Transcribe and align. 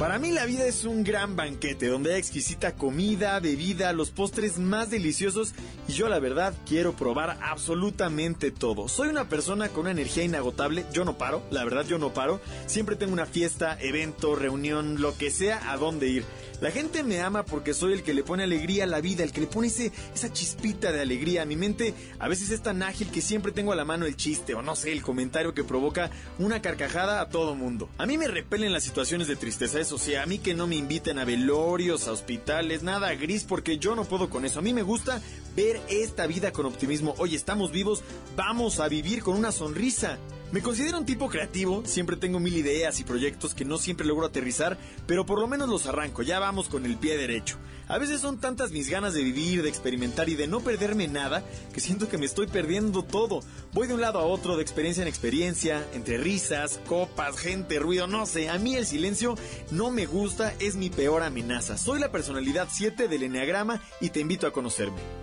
Para 0.00 0.18
mí 0.18 0.30
la 0.30 0.46
vida 0.46 0.64
es 0.64 0.86
un 0.86 1.04
gran 1.04 1.36
banquete 1.36 1.88
donde 1.88 2.14
hay 2.14 2.20
exquisita 2.20 2.74
comida, 2.74 3.38
bebida, 3.38 3.92
los 3.92 4.08
postres 4.08 4.58
más 4.58 4.88
deliciosos 4.88 5.52
y 5.86 5.92
yo 5.92 6.08
la 6.08 6.18
verdad 6.18 6.54
quiero 6.64 6.94
probar 6.94 7.36
absolutamente 7.42 8.50
todo. 8.50 8.88
Soy 8.88 9.08
una 9.08 9.28
persona 9.28 9.68
con 9.68 9.82
una 9.82 9.90
energía 9.90 10.24
inagotable, 10.24 10.86
yo 10.90 11.04
no 11.04 11.18
paro, 11.18 11.42
la 11.50 11.64
verdad 11.64 11.84
yo 11.84 11.98
no 11.98 12.14
paro. 12.14 12.40
Siempre 12.64 12.96
tengo 12.96 13.12
una 13.12 13.26
fiesta, 13.26 13.76
evento, 13.78 14.34
reunión, 14.36 15.02
lo 15.02 15.18
que 15.18 15.30
sea 15.30 15.70
a 15.70 15.76
dónde 15.76 16.08
ir. 16.08 16.24
La 16.60 16.70
gente 16.70 17.02
me 17.02 17.20
ama 17.20 17.44
porque 17.44 17.72
soy 17.72 17.94
el 17.94 18.02
que 18.02 18.12
le 18.12 18.22
pone 18.22 18.42
alegría 18.42 18.84
a 18.84 18.86
la 18.86 19.00
vida, 19.00 19.24
el 19.24 19.32
que 19.32 19.40
le 19.40 19.46
pone 19.46 19.68
ese, 19.68 19.92
esa 20.14 20.32
chispita 20.32 20.92
de 20.92 21.00
alegría. 21.00 21.46
Mi 21.46 21.56
mente 21.56 21.94
a 22.18 22.28
veces 22.28 22.50
es 22.50 22.62
tan 22.62 22.82
ágil 22.82 23.10
que 23.10 23.22
siempre 23.22 23.52
tengo 23.52 23.72
a 23.72 23.76
la 23.76 23.84
mano 23.84 24.04
el 24.04 24.16
chiste 24.16 24.54
o 24.54 24.62
no 24.62 24.76
sé, 24.76 24.92
el 24.92 25.02
comentario 25.02 25.54
que 25.54 25.64
provoca 25.64 26.10
una 26.38 26.60
carcajada 26.60 27.20
a 27.20 27.28
todo 27.30 27.54
mundo. 27.54 27.88
A 27.96 28.04
mí 28.04 28.18
me 28.18 28.28
repelen 28.28 28.72
las 28.72 28.84
situaciones 28.84 29.26
de 29.26 29.36
tristeza, 29.36 29.80
eso 29.80 29.98
sí, 29.98 30.14
a 30.14 30.26
mí 30.26 30.38
que 30.38 30.54
no 30.54 30.66
me 30.66 30.76
inviten 30.76 31.18
a 31.18 31.24
velorios, 31.24 32.08
a 32.08 32.12
hospitales, 32.12 32.82
nada 32.82 33.14
gris 33.14 33.44
porque 33.44 33.78
yo 33.78 33.96
no 33.96 34.04
puedo 34.04 34.28
con 34.28 34.44
eso. 34.44 34.58
A 34.58 34.62
mí 34.62 34.74
me 34.74 34.82
gusta 34.82 35.22
ver 35.56 35.80
esta 35.88 36.26
vida 36.26 36.52
con 36.52 36.66
optimismo. 36.66 37.14
Oye, 37.18 37.36
estamos 37.36 37.72
vivos, 37.72 38.02
vamos 38.36 38.80
a 38.80 38.88
vivir 38.88 39.22
con 39.22 39.36
una 39.36 39.52
sonrisa. 39.52 40.18
Me 40.52 40.62
considero 40.62 40.98
un 40.98 41.06
tipo 41.06 41.28
creativo, 41.28 41.84
siempre 41.86 42.16
tengo 42.16 42.40
mil 42.40 42.56
ideas 42.56 42.98
y 42.98 43.04
proyectos 43.04 43.54
que 43.54 43.64
no 43.64 43.78
siempre 43.78 44.04
logro 44.04 44.26
aterrizar, 44.26 44.76
pero 45.06 45.24
por 45.24 45.38
lo 45.38 45.46
menos 45.46 45.68
los 45.68 45.86
arranco, 45.86 46.22
ya 46.22 46.40
vamos 46.40 46.68
con 46.68 46.84
el 46.86 46.96
pie 46.96 47.16
derecho. 47.16 47.56
A 47.86 47.98
veces 47.98 48.20
son 48.20 48.38
tantas 48.38 48.72
mis 48.72 48.90
ganas 48.90 49.14
de 49.14 49.22
vivir, 49.22 49.62
de 49.62 49.68
experimentar 49.68 50.28
y 50.28 50.34
de 50.34 50.48
no 50.48 50.58
perderme 50.58 51.06
nada, 51.06 51.44
que 51.72 51.80
siento 51.80 52.08
que 52.08 52.18
me 52.18 52.26
estoy 52.26 52.48
perdiendo 52.48 53.04
todo. 53.04 53.44
Voy 53.72 53.86
de 53.86 53.94
un 53.94 54.00
lado 54.00 54.18
a 54.18 54.24
otro, 54.24 54.56
de 54.56 54.62
experiencia 54.62 55.02
en 55.02 55.08
experiencia, 55.08 55.86
entre 55.94 56.18
risas, 56.18 56.80
copas, 56.84 57.36
gente, 57.38 57.78
ruido, 57.78 58.08
no 58.08 58.26
sé, 58.26 58.48
a 58.48 58.58
mí 58.58 58.74
el 58.74 58.86
silencio 58.86 59.36
no 59.70 59.92
me 59.92 60.06
gusta, 60.06 60.52
es 60.58 60.74
mi 60.74 60.90
peor 60.90 61.22
amenaza. 61.22 61.78
Soy 61.78 62.00
la 62.00 62.10
personalidad 62.10 62.66
7 62.72 63.06
del 63.06 63.22
Enneagrama 63.22 63.80
y 64.00 64.10
te 64.10 64.18
invito 64.18 64.48
a 64.48 64.52
conocerme. 64.52 65.19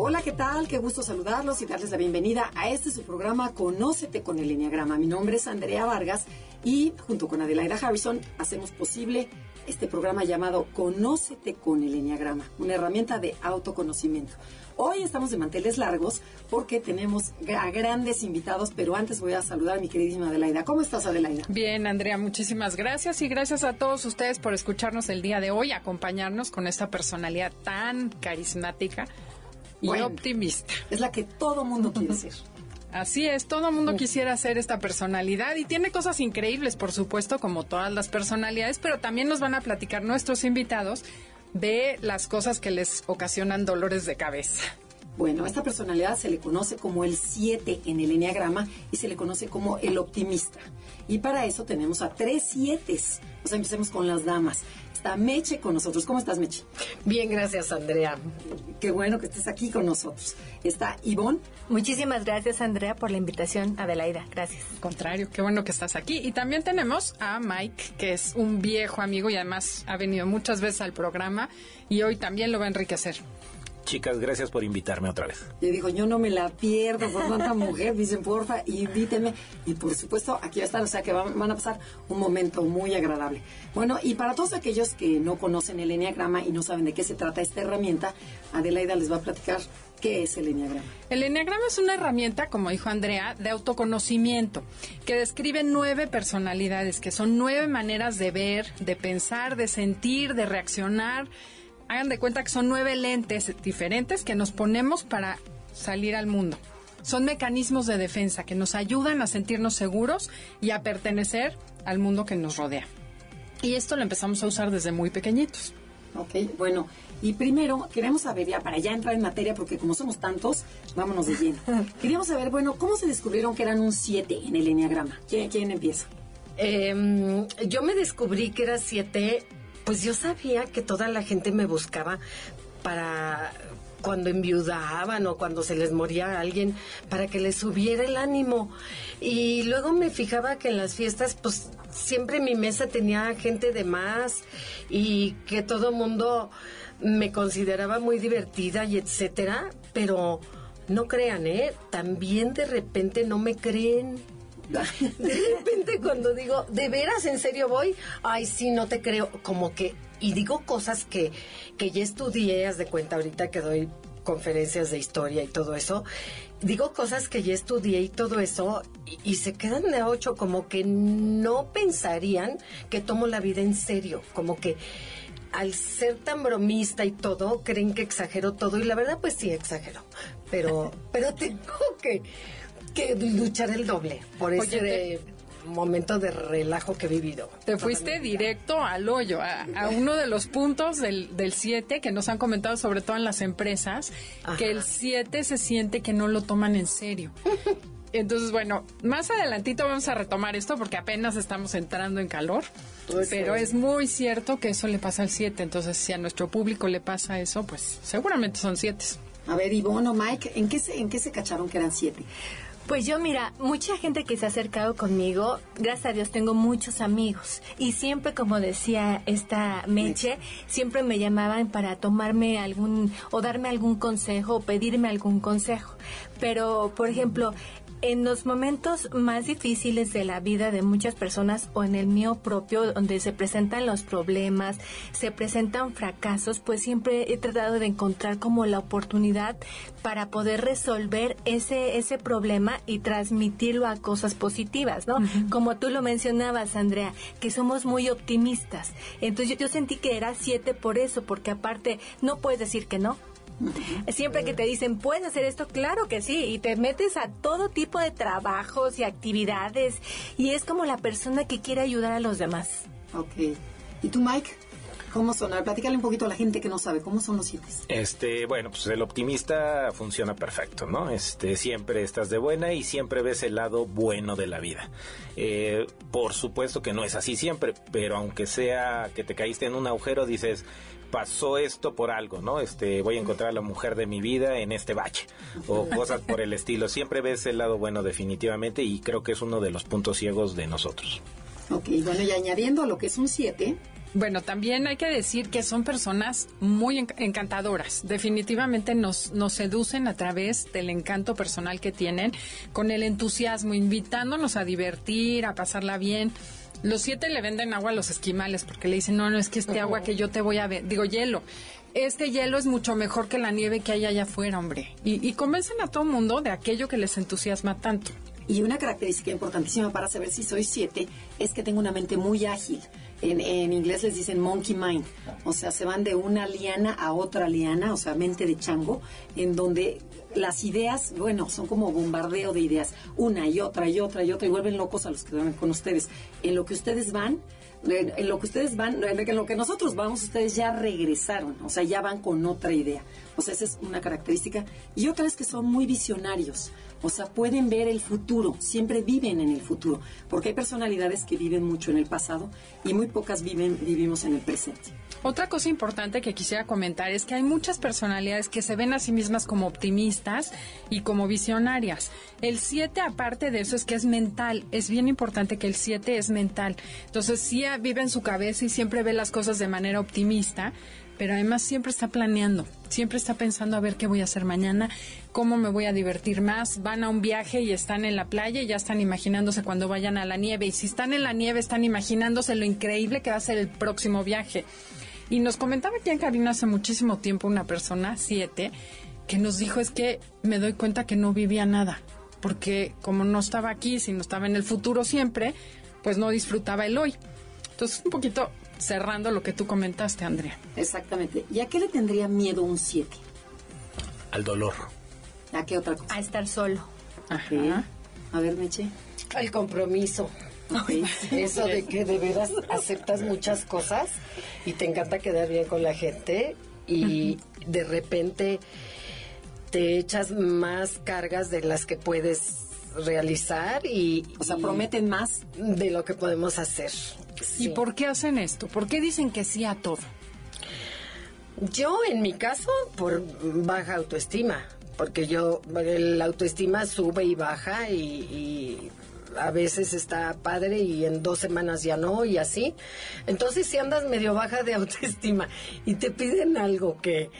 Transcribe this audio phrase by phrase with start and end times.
[0.00, 0.68] Hola, ¿qué tal?
[0.68, 4.96] Qué gusto saludarlos y darles la bienvenida a este su programa Conócete con el Enneagrama.
[4.96, 6.24] Mi nombre es Andrea Vargas
[6.62, 9.28] y junto con Adelaida Harrison hacemos posible
[9.66, 14.34] este programa llamado Conócete con el Enneagrama, una herramienta de autoconocimiento.
[14.76, 19.78] Hoy estamos de manteles largos porque tenemos a grandes invitados, pero antes voy a saludar
[19.78, 20.64] a mi queridísima Adelaida.
[20.64, 21.42] ¿Cómo estás, Adelaida?
[21.48, 25.72] Bien, Andrea, muchísimas gracias y gracias a todos ustedes por escucharnos el día de hoy,
[25.72, 29.08] acompañarnos con esta personalidad tan carismática
[29.80, 30.72] y optimista.
[30.90, 32.32] Es la que todo mundo quiere ser.
[32.92, 37.64] Así es, todo mundo quisiera ser esta personalidad y tiene cosas increíbles, por supuesto, como
[37.64, 41.04] todas las personalidades, pero también nos van a platicar nuestros invitados
[41.52, 44.62] de las cosas que les ocasionan dolores de cabeza.
[45.18, 49.08] Bueno, a esta personalidad se le conoce como el 7 en el enneagrama y se
[49.08, 50.60] le conoce como el optimista.
[51.08, 53.00] Y para eso tenemos a tres 7.
[53.44, 54.60] O sea, empecemos con las damas.
[54.98, 56.04] Está Meche con nosotros.
[56.04, 56.64] ¿Cómo estás, Meche?
[57.04, 58.18] Bien, gracias, Andrea.
[58.80, 60.34] Qué bueno que estés aquí con nosotros.
[60.64, 61.38] Está Ivonne.
[61.68, 64.26] Muchísimas gracias, Andrea, por la invitación, Adelaida.
[64.28, 64.64] Gracias.
[64.72, 66.18] Al contrario, qué bueno que estás aquí.
[66.18, 70.60] Y también tenemos a Mike, que es un viejo amigo y además ha venido muchas
[70.60, 71.48] veces al programa
[71.88, 73.18] y hoy también lo va a enriquecer.
[73.88, 75.46] Chicas, gracias por invitarme otra vez.
[75.62, 77.96] Y dijo, yo no me la pierdo por tanta mujer.
[77.96, 79.32] Dicen, porfa, invíteme.
[79.64, 80.82] Y por supuesto, aquí va a estar.
[80.82, 83.40] O sea, que van, a pasar un momento muy agradable.
[83.74, 87.02] Bueno, y para todos aquellos que no conocen el Enneagrama y no saben de qué
[87.02, 88.12] se trata esta herramienta,
[88.52, 89.58] Adelaida les va a platicar
[90.02, 90.84] ¿Qué es el Enneagrama?
[91.10, 94.62] El Enneagrama es una herramienta, como dijo Andrea, de autoconocimiento,
[95.04, 100.46] que describe nueve personalidades, que son nueve maneras de ver, de pensar, de sentir, de
[100.46, 101.28] reaccionar,
[101.88, 105.38] hagan de cuenta que son nueve lentes diferentes que nos ponemos para
[105.72, 106.56] salir al mundo.
[107.02, 112.26] Son mecanismos de defensa que nos ayudan a sentirnos seguros y a pertenecer al mundo
[112.26, 112.86] que nos rodea.
[113.62, 115.72] Y esto lo empezamos a usar desde muy pequeñitos.
[116.14, 116.86] Ok, bueno,
[117.22, 120.64] y primero queremos saber, ya para ya entrar en materia, porque como somos tantos,
[120.96, 121.58] vámonos de lleno.
[122.02, 125.18] Queríamos saber, bueno, ¿cómo se descubrieron que eran un 7 en el Enneagrama?
[125.28, 126.06] ¿Quién, empieza?
[126.56, 129.46] Em, yo me descubrí que era 7
[129.88, 132.18] pues yo sabía que toda la gente me buscaba
[132.82, 133.54] para
[134.02, 136.74] cuando enviudaban o cuando se les moría alguien
[137.08, 138.70] para que les subiera el ánimo.
[139.18, 143.84] Y luego me fijaba que en las fiestas, pues siempre mi mesa tenía gente de
[143.84, 144.42] más
[144.90, 146.50] y que todo mundo
[147.00, 150.40] me consideraba muy divertida y etcétera, pero
[150.88, 151.72] no crean, ¿eh?
[151.88, 154.16] También de repente no me creen.
[154.68, 157.94] De repente cuando digo, ¿de veras en serio voy?
[158.22, 159.30] Ay, sí, no te creo.
[159.42, 161.32] Como que, y digo cosas que,
[161.76, 163.88] que ya estudié, haz de cuenta ahorita que doy
[164.28, 166.04] conferencias de historia y todo eso,
[166.60, 168.82] digo cosas que ya estudié y todo eso,
[169.24, 172.58] y, se quedan de ocho, como que no pensarían
[172.90, 174.76] que tomo la vida en serio, como que
[175.52, 179.50] al ser tan bromista y todo, creen que exagero todo, y la verdad pues sí
[179.50, 180.02] exagero,
[180.50, 182.22] pero, pero tengo que
[182.98, 185.20] que luchar el doble por ese
[185.64, 187.50] momento de relajo que he vivido.
[187.64, 192.38] Te fuiste directo al hoyo, a, uno de los puntos del 7 que nos han
[192.38, 194.12] comentado sobre todo en las empresas,
[194.56, 197.30] que el 7 se siente que no lo toman en serio.
[198.12, 202.64] Entonces, bueno, más adelantito vamos a retomar esto porque apenas estamos entrando en calor.
[203.28, 205.62] Pero es muy cierto que eso le pasa al 7.
[205.62, 209.04] Entonces, si a nuestro público le pasa eso, pues seguramente son 7.
[209.46, 212.22] A ver, Ivonne o Mike, ¿en qué, se, ¿en qué se cacharon que eran 7?
[212.88, 217.02] Pues yo, mira, mucha gente que se ha acercado conmigo, gracias a Dios tengo muchos
[217.02, 217.60] amigos.
[217.76, 220.38] Y siempre, como decía esta Meche,
[220.68, 225.96] siempre me llamaban para tomarme algún, o darme algún consejo, o pedirme algún consejo.
[226.40, 227.52] Pero, por ejemplo,
[228.02, 232.36] en los momentos más difíciles de la vida de muchas personas o en el mío
[232.36, 234.78] propio, donde se presentan los problemas,
[235.12, 239.56] se presentan fracasos, pues siempre he tratado de encontrar como la oportunidad
[240.02, 245.16] para poder resolver ese, ese problema y transmitirlo a cosas positivas, ¿no?
[245.50, 248.92] Como tú lo mencionabas, Andrea, que somos muy optimistas.
[249.20, 252.98] Entonces yo, yo sentí que era siete por eso, porque aparte no puedes decir que
[252.98, 253.16] no,
[254.08, 255.66] Siempre que te dicen, ¿puedes hacer esto?
[255.66, 256.44] Claro que sí.
[256.44, 259.96] Y te metes a todo tipo de trabajos y actividades.
[260.36, 262.84] Y es como la persona que quiere ayudar a los demás.
[263.14, 263.56] Ok.
[264.02, 264.50] ¿Y tú, Mike?
[265.12, 265.52] ¿Cómo son?
[265.54, 267.66] A platícale un poquito a la gente que no sabe, ¿cómo son los siete?
[267.88, 271.10] Este, bueno, pues el optimista funciona perfecto, ¿no?
[271.10, 274.90] Este, siempre estás de buena y siempre ves el lado bueno de la vida.
[275.36, 279.74] Eh, por supuesto que no es así siempre, pero aunque sea que te caíste en
[279.74, 280.64] un agujero, dices,
[281.10, 282.60] pasó esto por algo, ¿no?
[282.60, 285.26] Este, voy a encontrar a la mujer de mi vida en este bache
[285.66, 286.88] o cosas por el estilo.
[286.88, 290.56] Siempre ves el lado bueno definitivamente y creo que es uno de los puntos ciegos
[290.56, 291.20] de nosotros.
[291.70, 293.76] Ok, bueno, y añadiendo a lo que es un 7,
[294.14, 298.02] bueno, también hay que decir que son personas muy encantadoras.
[298.06, 302.32] Definitivamente nos, nos seducen a través del encanto personal que tienen,
[302.72, 306.32] con el entusiasmo, invitándonos a divertir, a pasarla bien.
[306.82, 309.58] Los siete le venden agua a los esquimales porque le dicen, no, no, es que
[309.58, 311.42] este agua que yo te voy a ver, digo hielo,
[311.94, 314.94] este hielo es mucho mejor que la nieve que hay allá afuera, hombre.
[315.04, 318.12] Y, y convencen a todo mundo de aquello que les entusiasma tanto.
[318.46, 321.06] Y una característica importantísima para saber si soy siete
[321.38, 322.80] es que tengo una mente muy ágil.
[323.20, 325.04] En, en, inglés les dicen monkey mind,
[325.44, 329.02] o sea, se van de una liana a otra liana, o sea, mente de chango,
[329.34, 329.98] en donde
[330.38, 334.46] las ideas, bueno, son como bombardeo de ideas, una y otra y otra y otra,
[334.46, 336.08] y vuelven locos a los que van con ustedes.
[336.42, 337.38] En lo que ustedes van,
[337.86, 341.82] en lo que ustedes van, en lo que nosotros vamos, ustedes ya regresaron, o sea,
[341.82, 343.02] ya van con otra idea.
[343.36, 344.64] O sea, esa es una característica.
[344.96, 346.72] Y otra es que son muy visionarios.
[347.02, 351.36] O sea, pueden ver el futuro, siempre viven en el futuro, porque hay personalidades que
[351.36, 352.50] viven mucho en el pasado
[352.84, 354.90] y muy pocas viven, vivimos en el presente.
[355.22, 358.98] Otra cosa importante que quisiera comentar es que hay muchas personalidades que se ven a
[358.98, 360.52] sí mismas como optimistas
[360.90, 362.10] y como visionarias.
[362.40, 364.64] El 7, aparte de eso, es que es mental.
[364.70, 366.76] Es bien importante que el 7 es mental.
[367.06, 370.72] Entonces, sí vive en su cabeza y siempre ve las cosas de manera optimista,
[371.18, 374.88] pero además siempre está planeando, siempre está pensando a ver qué voy a hacer mañana,
[375.32, 376.82] cómo me voy a divertir más.
[376.82, 380.16] Van a un viaje y están en la playa y ya están imaginándose cuando vayan
[380.16, 380.66] a la nieve.
[380.66, 383.68] Y si están en la nieve, están imaginándose lo increíble que va a ser el
[383.68, 384.64] próximo viaje.
[385.28, 388.70] Y nos comentaba aquí en Karina hace muchísimo tiempo una persona, siete,
[389.26, 392.00] que nos dijo es que me doy cuenta que no vivía nada,
[392.40, 395.54] porque como no estaba aquí, sino estaba en el futuro siempre,
[396.02, 397.14] pues no disfrutaba el hoy.
[397.78, 400.58] Entonces, un poquito cerrando lo que tú comentaste, Andrea.
[400.74, 401.44] Exactamente.
[401.48, 403.16] ¿Y a qué le tendría miedo un siete?
[404.32, 404.74] Al dolor.
[405.52, 406.12] ¿A qué otra cosa?
[406.12, 406.80] A estar solo.
[407.28, 407.84] Ajá.
[408.32, 408.88] A ver, Meche.
[409.32, 410.28] Al compromiso.
[411.30, 414.08] Eso de que de veras aceptas muchas cosas
[414.66, 416.56] y te encanta quedar bien con la gente
[416.88, 418.58] y de repente
[419.70, 424.24] te echas más cargas de las que puedes realizar y...
[424.40, 426.90] O sea, prometen más de lo que podemos hacer.
[427.58, 428.68] ¿Y por qué hacen esto?
[428.68, 429.98] ¿Por qué dicen que sí a todo?
[431.72, 433.22] Yo, en mi caso, por
[433.64, 434.64] baja autoestima,
[434.96, 438.90] porque yo, la autoestima sube y baja y, y
[439.36, 442.74] a veces está padre y en dos semanas ya no y así.
[443.26, 445.48] Entonces si andas medio baja de autoestima
[445.84, 447.30] y te piden algo que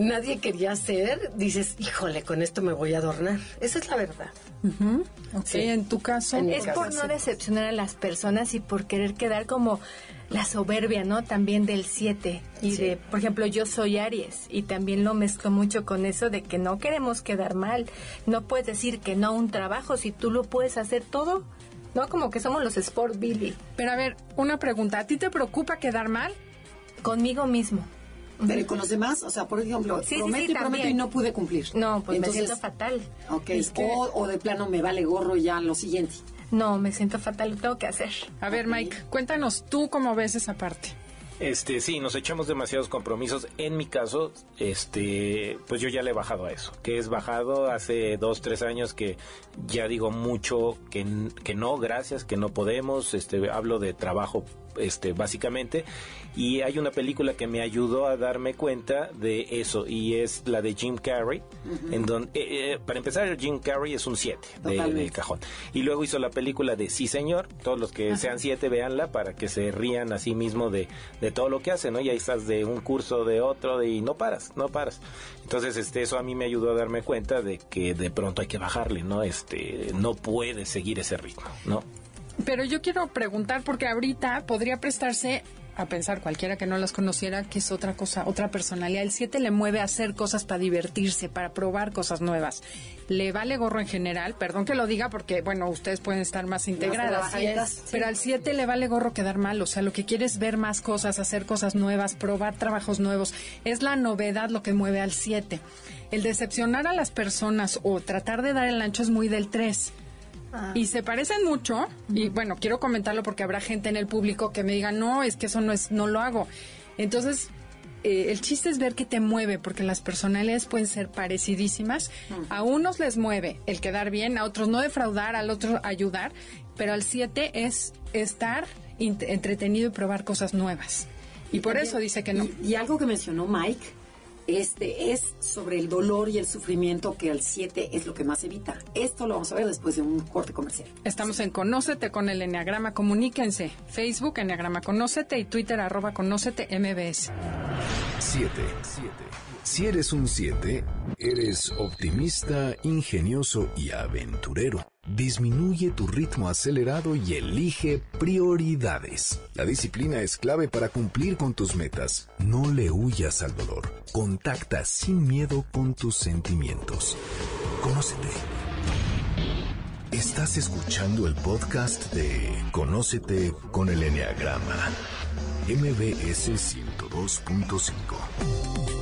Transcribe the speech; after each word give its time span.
nadie 0.00 0.38
quería 0.38 0.72
hacer, 0.72 1.32
dices, 1.36 1.76
híjole, 1.78 2.22
con 2.22 2.42
esto 2.42 2.62
me 2.62 2.72
voy 2.72 2.94
a 2.94 2.98
adornar. 2.98 3.40
Esa 3.60 3.78
es 3.78 3.88
la 3.88 3.96
verdad. 3.96 4.30
Sí. 5.44 5.60
en 5.60 5.84
tu 5.86 6.00
caso. 6.00 6.36
es 6.38 6.66
por 6.68 6.94
no 6.94 7.08
decepcionar 7.08 7.64
a 7.64 7.72
las 7.72 7.94
personas 7.94 8.54
y 8.54 8.60
por 8.60 8.86
querer 8.86 9.14
quedar 9.14 9.46
como 9.46 9.80
la 10.30 10.44
soberbia, 10.44 11.04
¿no? 11.04 11.22
También 11.22 11.66
del 11.66 11.84
7 11.84 12.42
y 12.62 12.76
de, 12.76 12.96
por 12.96 13.18
ejemplo, 13.18 13.46
yo 13.46 13.66
soy 13.66 13.98
Aries 13.98 14.46
y 14.48 14.62
también 14.62 15.04
lo 15.04 15.14
mezclo 15.14 15.50
mucho 15.50 15.84
con 15.84 16.06
eso 16.06 16.30
de 16.30 16.42
que 16.42 16.58
no 16.58 16.78
queremos 16.78 17.22
quedar 17.22 17.54
mal. 17.54 17.86
No 18.26 18.42
puedes 18.42 18.66
decir 18.66 19.00
que 19.00 19.16
no 19.16 19.28
a 19.28 19.30
un 19.30 19.50
trabajo 19.50 19.96
si 19.96 20.12
tú 20.12 20.30
lo 20.30 20.42
puedes 20.44 20.78
hacer 20.78 21.02
todo. 21.02 21.44
No 21.94 22.08
como 22.08 22.30
que 22.30 22.40
somos 22.40 22.64
los 22.64 22.78
Sport 22.78 23.18
Billy. 23.18 23.54
Pero 23.76 23.92
a 23.92 23.96
ver, 23.96 24.16
una 24.36 24.58
pregunta, 24.58 25.00
¿a 25.00 25.06
ti 25.06 25.18
te 25.18 25.28
preocupa 25.28 25.76
quedar 25.76 26.08
mal? 26.08 26.32
Conmigo 27.02 27.46
mismo. 27.46 27.84
Pero 28.46 28.66
con 28.66 28.78
los 28.78 28.88
demás, 28.88 29.22
o 29.22 29.30
sea, 29.30 29.46
por 29.48 29.60
ejemplo, 29.60 30.02
Sí, 30.02 30.16
prometo 30.18 30.46
sí, 30.46 30.52
y 30.52 30.54
prometo 30.54 30.88
y 30.88 30.94
no 30.94 31.10
pude 31.10 31.32
cumplir. 31.32 31.66
No, 31.74 32.02
pues 32.02 32.16
Entonces, 32.16 32.42
me 32.42 32.46
siento 32.46 32.60
fatal. 32.60 33.00
Ok, 33.30 33.50
Es 33.50 33.70
que- 33.70 33.84
o, 33.84 34.10
o 34.14 34.26
de 34.26 34.38
plano 34.38 34.68
me 34.68 34.82
vale 34.82 35.04
gorro 35.04 35.36
ya 35.36 35.60
lo 35.60 35.74
siguiente. 35.74 36.14
No, 36.50 36.78
me 36.78 36.92
siento 36.92 37.18
fatal, 37.18 37.50
lo 37.52 37.56
tengo 37.56 37.78
que 37.78 37.86
hacer. 37.86 38.10
A 38.40 38.50
ver, 38.50 38.66
Mike, 38.66 39.04
cuéntanos 39.10 39.64
tú 39.64 39.88
cómo 39.88 40.14
ves 40.14 40.34
esa 40.34 40.54
parte. 40.54 40.90
Este, 41.40 41.80
sí, 41.80 41.98
nos 41.98 42.14
echamos 42.14 42.46
demasiados 42.46 42.88
compromisos. 42.88 43.48
En 43.58 43.76
mi 43.76 43.86
caso, 43.86 44.32
este, 44.58 45.58
pues 45.66 45.80
yo 45.80 45.88
ya 45.88 46.02
le 46.02 46.10
he 46.10 46.12
bajado 46.14 46.44
a 46.46 46.52
eso, 46.52 46.72
que 46.82 46.98
es 46.98 47.08
bajado 47.08 47.70
hace 47.70 48.16
dos, 48.16 48.42
tres 48.42 48.62
años 48.62 48.94
que 48.94 49.16
ya 49.66 49.88
digo 49.88 50.10
mucho 50.10 50.78
que, 50.90 51.04
que 51.42 51.54
no, 51.54 51.78
gracias, 51.78 52.24
que 52.24 52.36
no 52.36 52.50
podemos. 52.50 53.14
Este, 53.14 53.50
hablo 53.50 53.78
de 53.80 53.92
trabajo 53.92 54.44
este, 54.76 55.12
básicamente. 55.12 55.84
Y 56.34 56.62
hay 56.62 56.78
una 56.78 56.90
película 56.90 57.34
que 57.34 57.46
me 57.46 57.60
ayudó 57.60 58.06
a 58.06 58.16
darme 58.16 58.54
cuenta 58.54 59.10
de 59.12 59.46
eso 59.50 59.86
y 59.86 60.14
es 60.14 60.42
la 60.46 60.62
de 60.62 60.74
Jim 60.74 60.96
Carrey, 60.96 61.42
en 61.90 62.06
donde, 62.06 62.30
eh, 62.32 62.72
eh, 62.72 62.78
para 62.84 62.98
empezar, 62.98 63.36
Jim 63.38 63.58
Carrey 63.58 63.92
es 63.92 64.06
un 64.06 64.16
7 64.16 64.38
de, 64.62 65.10
cajón. 65.10 65.40
Y 65.74 65.82
luego 65.82 66.04
hizo 66.04 66.18
la 66.18 66.30
película 66.30 66.74
de 66.74 66.88
Sí 66.88 67.06
Señor, 67.06 67.48
todos 67.62 67.78
los 67.78 67.92
que 67.92 68.16
sean 68.16 68.38
7 68.38 68.70
véanla 68.70 69.12
para 69.12 69.34
que 69.34 69.48
se 69.48 69.70
rían 69.72 70.12
a 70.12 70.18
sí 70.18 70.34
mismo 70.34 70.70
de, 70.70 70.88
de 71.20 71.30
todo 71.32 71.50
lo 71.50 71.60
que 71.60 71.70
hacen, 71.70 71.92
¿no? 71.92 72.00
Y 72.00 72.08
ahí 72.08 72.16
estás 72.16 72.46
de 72.46 72.64
un 72.64 72.80
curso, 72.80 73.24
de 73.24 73.42
otro, 73.42 73.82
y 73.82 74.00
no 74.00 74.14
paras, 74.14 74.52
no 74.56 74.68
paras. 74.68 75.00
Entonces, 75.42 75.76
este, 75.76 76.02
eso 76.02 76.18
a 76.18 76.22
mí 76.22 76.34
me 76.34 76.46
ayudó 76.46 76.70
a 76.70 76.74
darme 76.74 77.02
cuenta 77.02 77.42
de 77.42 77.58
que 77.58 77.92
de 77.94 78.10
pronto 78.10 78.40
hay 78.40 78.48
que 78.48 78.58
bajarle, 78.58 79.02
¿no? 79.02 79.22
Este, 79.22 79.90
no 79.94 80.14
puedes 80.14 80.68
seguir 80.68 80.98
ese 80.98 81.16
ritmo, 81.18 81.48
¿no? 81.66 81.82
Pero 82.44 82.64
yo 82.64 82.82
quiero 82.82 83.08
preguntar, 83.08 83.62
porque 83.62 83.86
ahorita 83.86 84.44
podría 84.46 84.78
prestarse 84.78 85.42
a 85.76 85.86
pensar 85.86 86.20
cualquiera 86.20 86.56
que 86.56 86.66
no 86.66 86.76
las 86.76 86.92
conociera 86.92 87.44
que 87.44 87.58
es 87.58 87.72
otra 87.72 87.94
cosa, 87.94 88.24
otra 88.26 88.50
personalidad. 88.50 89.02
El 89.02 89.10
7 89.10 89.40
le 89.40 89.50
mueve 89.50 89.80
a 89.80 89.84
hacer 89.84 90.14
cosas 90.14 90.44
para 90.44 90.58
divertirse, 90.58 91.28
para 91.28 91.54
probar 91.54 91.92
cosas 91.92 92.20
nuevas. 92.20 92.62
Le 93.08 93.32
vale 93.32 93.56
gorro 93.56 93.80
en 93.80 93.86
general, 93.86 94.34
perdón 94.34 94.64
que 94.64 94.74
lo 94.74 94.86
diga 94.86 95.08
porque, 95.08 95.40
bueno, 95.40 95.68
ustedes 95.68 96.00
pueden 96.00 96.20
estar 96.20 96.46
más 96.46 96.68
integradas, 96.68 97.32
pero 97.90 98.06
al 98.06 98.16
7 98.16 98.52
le 98.52 98.66
vale 98.66 98.86
gorro 98.88 99.12
quedar 99.12 99.38
mal, 99.38 99.60
o 99.60 99.66
sea, 99.66 99.82
lo 99.82 99.92
que 99.92 100.04
quiere 100.04 100.24
es 100.24 100.38
ver 100.38 100.56
más 100.56 100.80
cosas, 100.80 101.18
hacer 101.18 101.46
cosas 101.46 101.74
nuevas, 101.74 102.14
probar 102.14 102.54
trabajos 102.56 103.00
nuevos. 103.00 103.34
Es 103.64 103.82
la 103.82 103.96
novedad 103.96 104.50
lo 104.50 104.62
que 104.62 104.72
mueve 104.72 105.00
al 105.00 105.12
7. 105.12 105.60
El 106.10 106.22
decepcionar 106.22 106.86
a 106.86 106.92
las 106.92 107.10
personas 107.10 107.80
o 107.82 108.00
tratar 108.00 108.42
de 108.42 108.52
dar 108.52 108.68
el 108.68 108.82
ancho 108.82 109.02
es 109.02 109.10
muy 109.10 109.28
del 109.28 109.48
3 109.48 109.92
Ah. 110.52 110.72
Y 110.74 110.86
se 110.86 111.02
parecen 111.02 111.44
mucho, 111.44 111.88
y 112.12 112.28
bueno, 112.28 112.56
quiero 112.60 112.78
comentarlo 112.78 113.22
porque 113.22 113.42
habrá 113.42 113.60
gente 113.60 113.88
en 113.88 113.96
el 113.96 114.06
público 114.06 114.52
que 114.52 114.62
me 114.64 114.72
diga, 114.72 114.92
no, 114.92 115.22
es 115.22 115.36
que 115.36 115.46
eso 115.46 115.60
no 115.60 115.72
es, 115.72 115.90
no 115.90 116.06
lo 116.06 116.20
hago. 116.20 116.46
Entonces, 116.98 117.48
eh, 118.04 118.32
el 118.32 118.40
chiste 118.40 118.68
es 118.68 118.78
ver 118.78 118.94
qué 118.94 119.04
te 119.04 119.20
mueve, 119.20 119.58
porque 119.58 119.82
las 119.82 120.00
personalidades 120.00 120.66
pueden 120.66 120.86
ser 120.86 121.08
parecidísimas. 121.08 122.10
A 122.48 122.62
unos 122.62 122.98
les 122.98 123.16
mueve 123.16 123.60
el 123.66 123.80
quedar 123.80 124.10
bien, 124.10 124.38
a 124.38 124.44
otros 124.44 124.68
no 124.68 124.80
defraudar, 124.80 125.36
al 125.36 125.50
otro 125.50 125.80
ayudar, 125.84 126.32
pero 126.76 126.92
al 126.92 127.02
siete 127.02 127.64
es 127.64 127.92
estar 128.12 128.66
entretenido 128.98 129.88
y 129.88 129.90
probar 129.92 130.24
cosas 130.24 130.52
nuevas. 130.54 131.06
Y, 131.52 131.60
por 131.60 131.76
eso 131.76 131.98
dice 131.98 132.24
que 132.24 132.32
no. 132.32 132.48
y 132.62 132.74
algo 132.74 132.98
que 132.98 133.06
mencionó 133.06 133.46
Mike, 133.46 133.84
este 134.46 135.12
es 135.12 135.34
sobre 135.40 135.78
el 135.78 135.88
dolor 135.88 136.28
y 136.28 136.38
el 136.38 136.46
sufrimiento 136.46 137.16
que 137.16 137.30
al 137.30 137.40
7 137.40 137.90
es 137.92 138.06
lo 138.06 138.14
que 138.14 138.24
más 138.24 138.44
evita. 138.44 138.78
Esto 138.94 139.26
lo 139.26 139.34
vamos 139.34 139.52
a 139.52 139.56
ver 139.56 139.66
después 139.66 139.96
de 139.96 140.02
un 140.02 140.20
corte 140.20 140.52
comercial. 140.52 140.88
Estamos 141.04 141.40
en 141.40 141.50
Conócete 141.50 142.10
con 142.10 142.28
el 142.28 142.42
Enneagrama. 142.42 142.94
Comuníquense. 142.94 143.70
Facebook, 143.88 144.38
Enneagrama 144.38 144.80
Conócete 144.80 145.38
y 145.38 145.44
Twitter, 145.44 145.80
arroba 145.80 146.12
Conócete 146.12 146.66
MBS. 146.78 147.30
7. 148.18 148.50
Si 149.64 149.86
eres 149.86 150.12
un 150.12 150.26
7, 150.26 150.84
eres 151.18 151.72
optimista, 151.78 152.74
ingenioso 152.82 153.70
y 153.76 153.92
aventurero. 153.92 154.84
Disminuye 155.06 155.90
tu 155.90 156.08
ritmo 156.08 156.48
acelerado 156.48 157.14
y 157.14 157.34
elige 157.34 158.02
prioridades. 158.18 159.40
La 159.54 159.64
disciplina 159.64 160.20
es 160.20 160.36
clave 160.36 160.68
para 160.68 160.88
cumplir 160.88 161.36
con 161.36 161.54
tus 161.54 161.76
metas. 161.76 162.28
No 162.38 162.72
le 162.72 162.90
huyas 162.90 163.42
al 163.42 163.56
dolor. 163.56 164.04
Contacta 164.12 164.84
sin 164.84 165.26
miedo 165.26 165.64
con 165.72 165.94
tus 165.94 166.16
sentimientos. 166.16 167.16
Conócete. 167.82 168.28
Estás 170.10 170.56
escuchando 170.56 171.26
el 171.26 171.34
podcast 171.36 172.12
de 172.12 172.52
Conócete 172.72 173.52
con 173.70 173.88
el 173.88 174.02
Enneagrama. 174.02 174.90
MBS 175.68 176.50
102.5. 176.50 179.01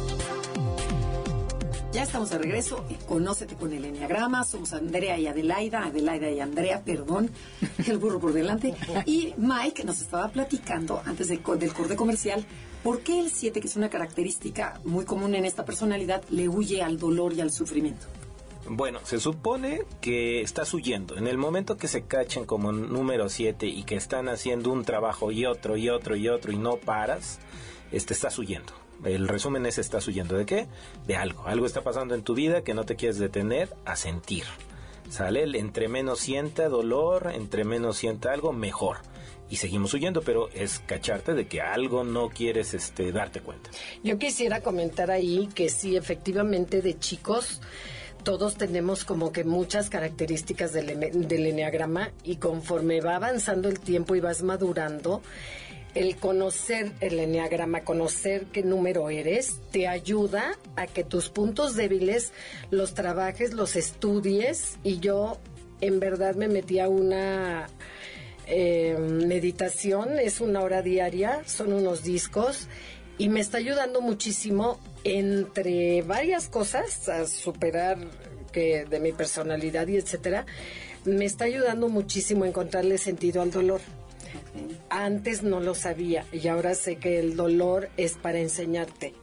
Ya 1.93 2.05
estamos 2.05 2.31
de 2.31 2.39
regreso. 2.39 2.85
Conócete 3.09 3.57
con 3.57 3.73
el 3.73 3.85
Enneagrama. 3.85 4.45
Somos 4.45 4.73
Andrea 4.73 5.19
y 5.19 5.27
Adelaida. 5.27 5.85
Adelaida 5.85 6.31
y 6.31 6.39
Andrea, 6.39 6.83
perdón. 6.85 7.31
El 7.87 7.99
burro 7.99 8.21
por 8.21 8.33
delante. 8.33 8.77
Y 9.07 9.35
Mike 9.37 9.83
nos 9.83 10.01
estaba 10.01 10.29
platicando 10.29 11.03
antes 11.05 11.27
del 11.29 11.43
corte 11.43 11.97
comercial 11.97 12.47
por 12.85 13.01
qué 13.01 13.19
el 13.19 13.31
7, 13.31 13.61
que 13.61 13.67
es 13.67 13.77
una 13.77 13.91
característica 13.91 14.81
muy 14.85 15.05
común 15.05 15.35
en 15.35 15.45
esta 15.45 15.65
personalidad, 15.65 16.23
le 16.31 16.49
huye 16.49 16.81
al 16.81 16.97
dolor 16.97 17.33
y 17.33 17.41
al 17.41 17.51
sufrimiento. 17.51 18.07
Bueno, 18.69 19.01
se 19.03 19.19
supone 19.19 19.83
que 20.01 20.43
estás 20.43 20.73
huyendo. 20.73 21.17
En 21.17 21.27
el 21.27 21.39
momento 21.39 21.77
que 21.77 21.89
se 21.89 22.03
cachen 22.03 22.45
como 22.45 22.71
número 22.71 23.29
7 23.29 23.67
y 23.67 23.83
que 23.83 23.97
están 23.97 24.29
haciendo 24.29 24.71
un 24.71 24.85
trabajo 24.85 25.33
y 25.33 25.45
otro 25.45 25.77
y 25.77 25.89
otro 25.89 26.15
y 26.15 26.29
otro 26.29 26.53
y 26.53 26.57
no 26.57 26.77
paras, 26.77 27.41
este, 27.91 28.15
estás 28.15 28.39
huyendo. 28.39 28.73
El 29.05 29.29
resumen 29.29 29.67
es, 29.67 29.79
estás 29.79 30.07
huyendo 30.09 30.37
de 30.37 30.47
qué? 30.47 30.67
De 31.07 31.17
algo. 31.17 31.47
Algo 31.47 31.67
está 31.67 31.83
pasando 31.83 32.15
en 32.15 32.23
tu 32.23 32.35
vida 32.35 32.63
que 32.63 32.75
no 32.75 32.85
te 32.85 32.97
quieres 32.97 33.19
detener 33.19 33.75
a 33.85 33.97
sentir. 33.97 34.45
¿Sale? 35.09 35.43
Entre 35.59 35.89
menos 35.89 36.21
sienta 36.21 36.69
dolor, 36.69 37.33
entre 37.35 37.65
menos 37.65 37.97
sienta 37.97 38.33
algo, 38.33 38.53
mejor. 38.53 38.99
Y 39.49 39.57
seguimos 39.57 39.93
huyendo, 39.95 40.23
pero 40.23 40.49
es 40.51 40.79
cacharte 40.87 41.35
de 41.35 41.49
que 41.49 41.61
algo 41.61 42.05
no 42.05 42.29
quieres 42.29 42.73
este, 42.75 43.11
darte 43.11 43.41
cuenta. 43.41 43.71
Yo 44.05 44.17
quisiera 44.19 44.61
comentar 44.61 45.11
ahí 45.11 45.49
que 45.55 45.69
sí, 45.69 45.97
efectivamente, 45.97 46.83
de 46.83 46.99
chicos 46.99 47.61
todos 48.23 48.57
tenemos 48.57 49.05
como 49.05 49.33
que 49.33 49.45
muchas 49.45 49.89
características 49.89 50.73
del, 50.73 50.99
del 51.27 51.47
enneagrama 51.47 52.11
y 52.23 52.37
conforme 52.37 53.01
va 53.01 53.17
avanzando 53.17 53.69
el 53.69 53.81
tiempo 53.81 54.15
y 54.15 54.21
vas 54.21 54.43
madurando, 54.43 55.23
el 55.95 56.17
conocer 56.17 56.93
el 57.01 57.19
enneagrama, 57.19 57.83
conocer 57.83 58.47
qué 58.47 58.63
número 58.63 59.11
eres, 59.11 59.61
te 59.71 59.89
ayuda 59.89 60.59
a 60.77 60.87
que 60.87 61.05
tus 61.05 61.29
puntos 61.29 61.75
débiles 61.75 62.33
los 62.71 62.95
trabajes, 62.95 63.53
los 63.53 63.77
estudies. 63.77 64.79
Y 64.83 65.01
yo 65.01 65.39
en 65.81 66.01
verdad 66.01 66.35
me 66.35 66.49
metí 66.49 66.79
a 66.79 66.89
una 66.89 67.69
eh, 68.47 68.97
meditación, 68.99 70.19
es 70.19 70.41
una 70.41 70.61
hora 70.61 70.83
diaria, 70.83 71.43
son 71.47 71.73
unos 71.73 72.03
discos 72.03 72.69
y 73.19 73.29
me 73.29 73.41
está 73.41 73.59
ayudando 73.59 74.01
muchísimo 74.01 74.81
entre 75.05 76.03
varias 76.03 76.49
cosas 76.49 77.09
a 77.09 77.27
superar 77.27 77.99
que 78.53 78.85
de 78.85 79.01
mi 79.01 79.13
personalidad 79.13 79.87
y 79.89 79.97
etcétera. 79.97 80.47
Me 81.05 81.25
está 81.25 81.45
ayudando 81.45 81.89
muchísimo 81.89 82.45
a 82.45 82.49
encontrarle 82.49 82.99
sentido 82.99 83.43
al 83.43 83.51
dolor. 83.51 83.81
Antes 84.89 85.43
no 85.43 85.61
lo 85.61 85.75
sabía 85.75 86.27
y 86.33 86.47
ahora 86.49 86.75
sé 86.75 86.97
que 86.97 87.19
el 87.19 87.37
dolor 87.37 87.89
es 87.97 88.15
para 88.15 88.39
enseñarte. 88.39 89.15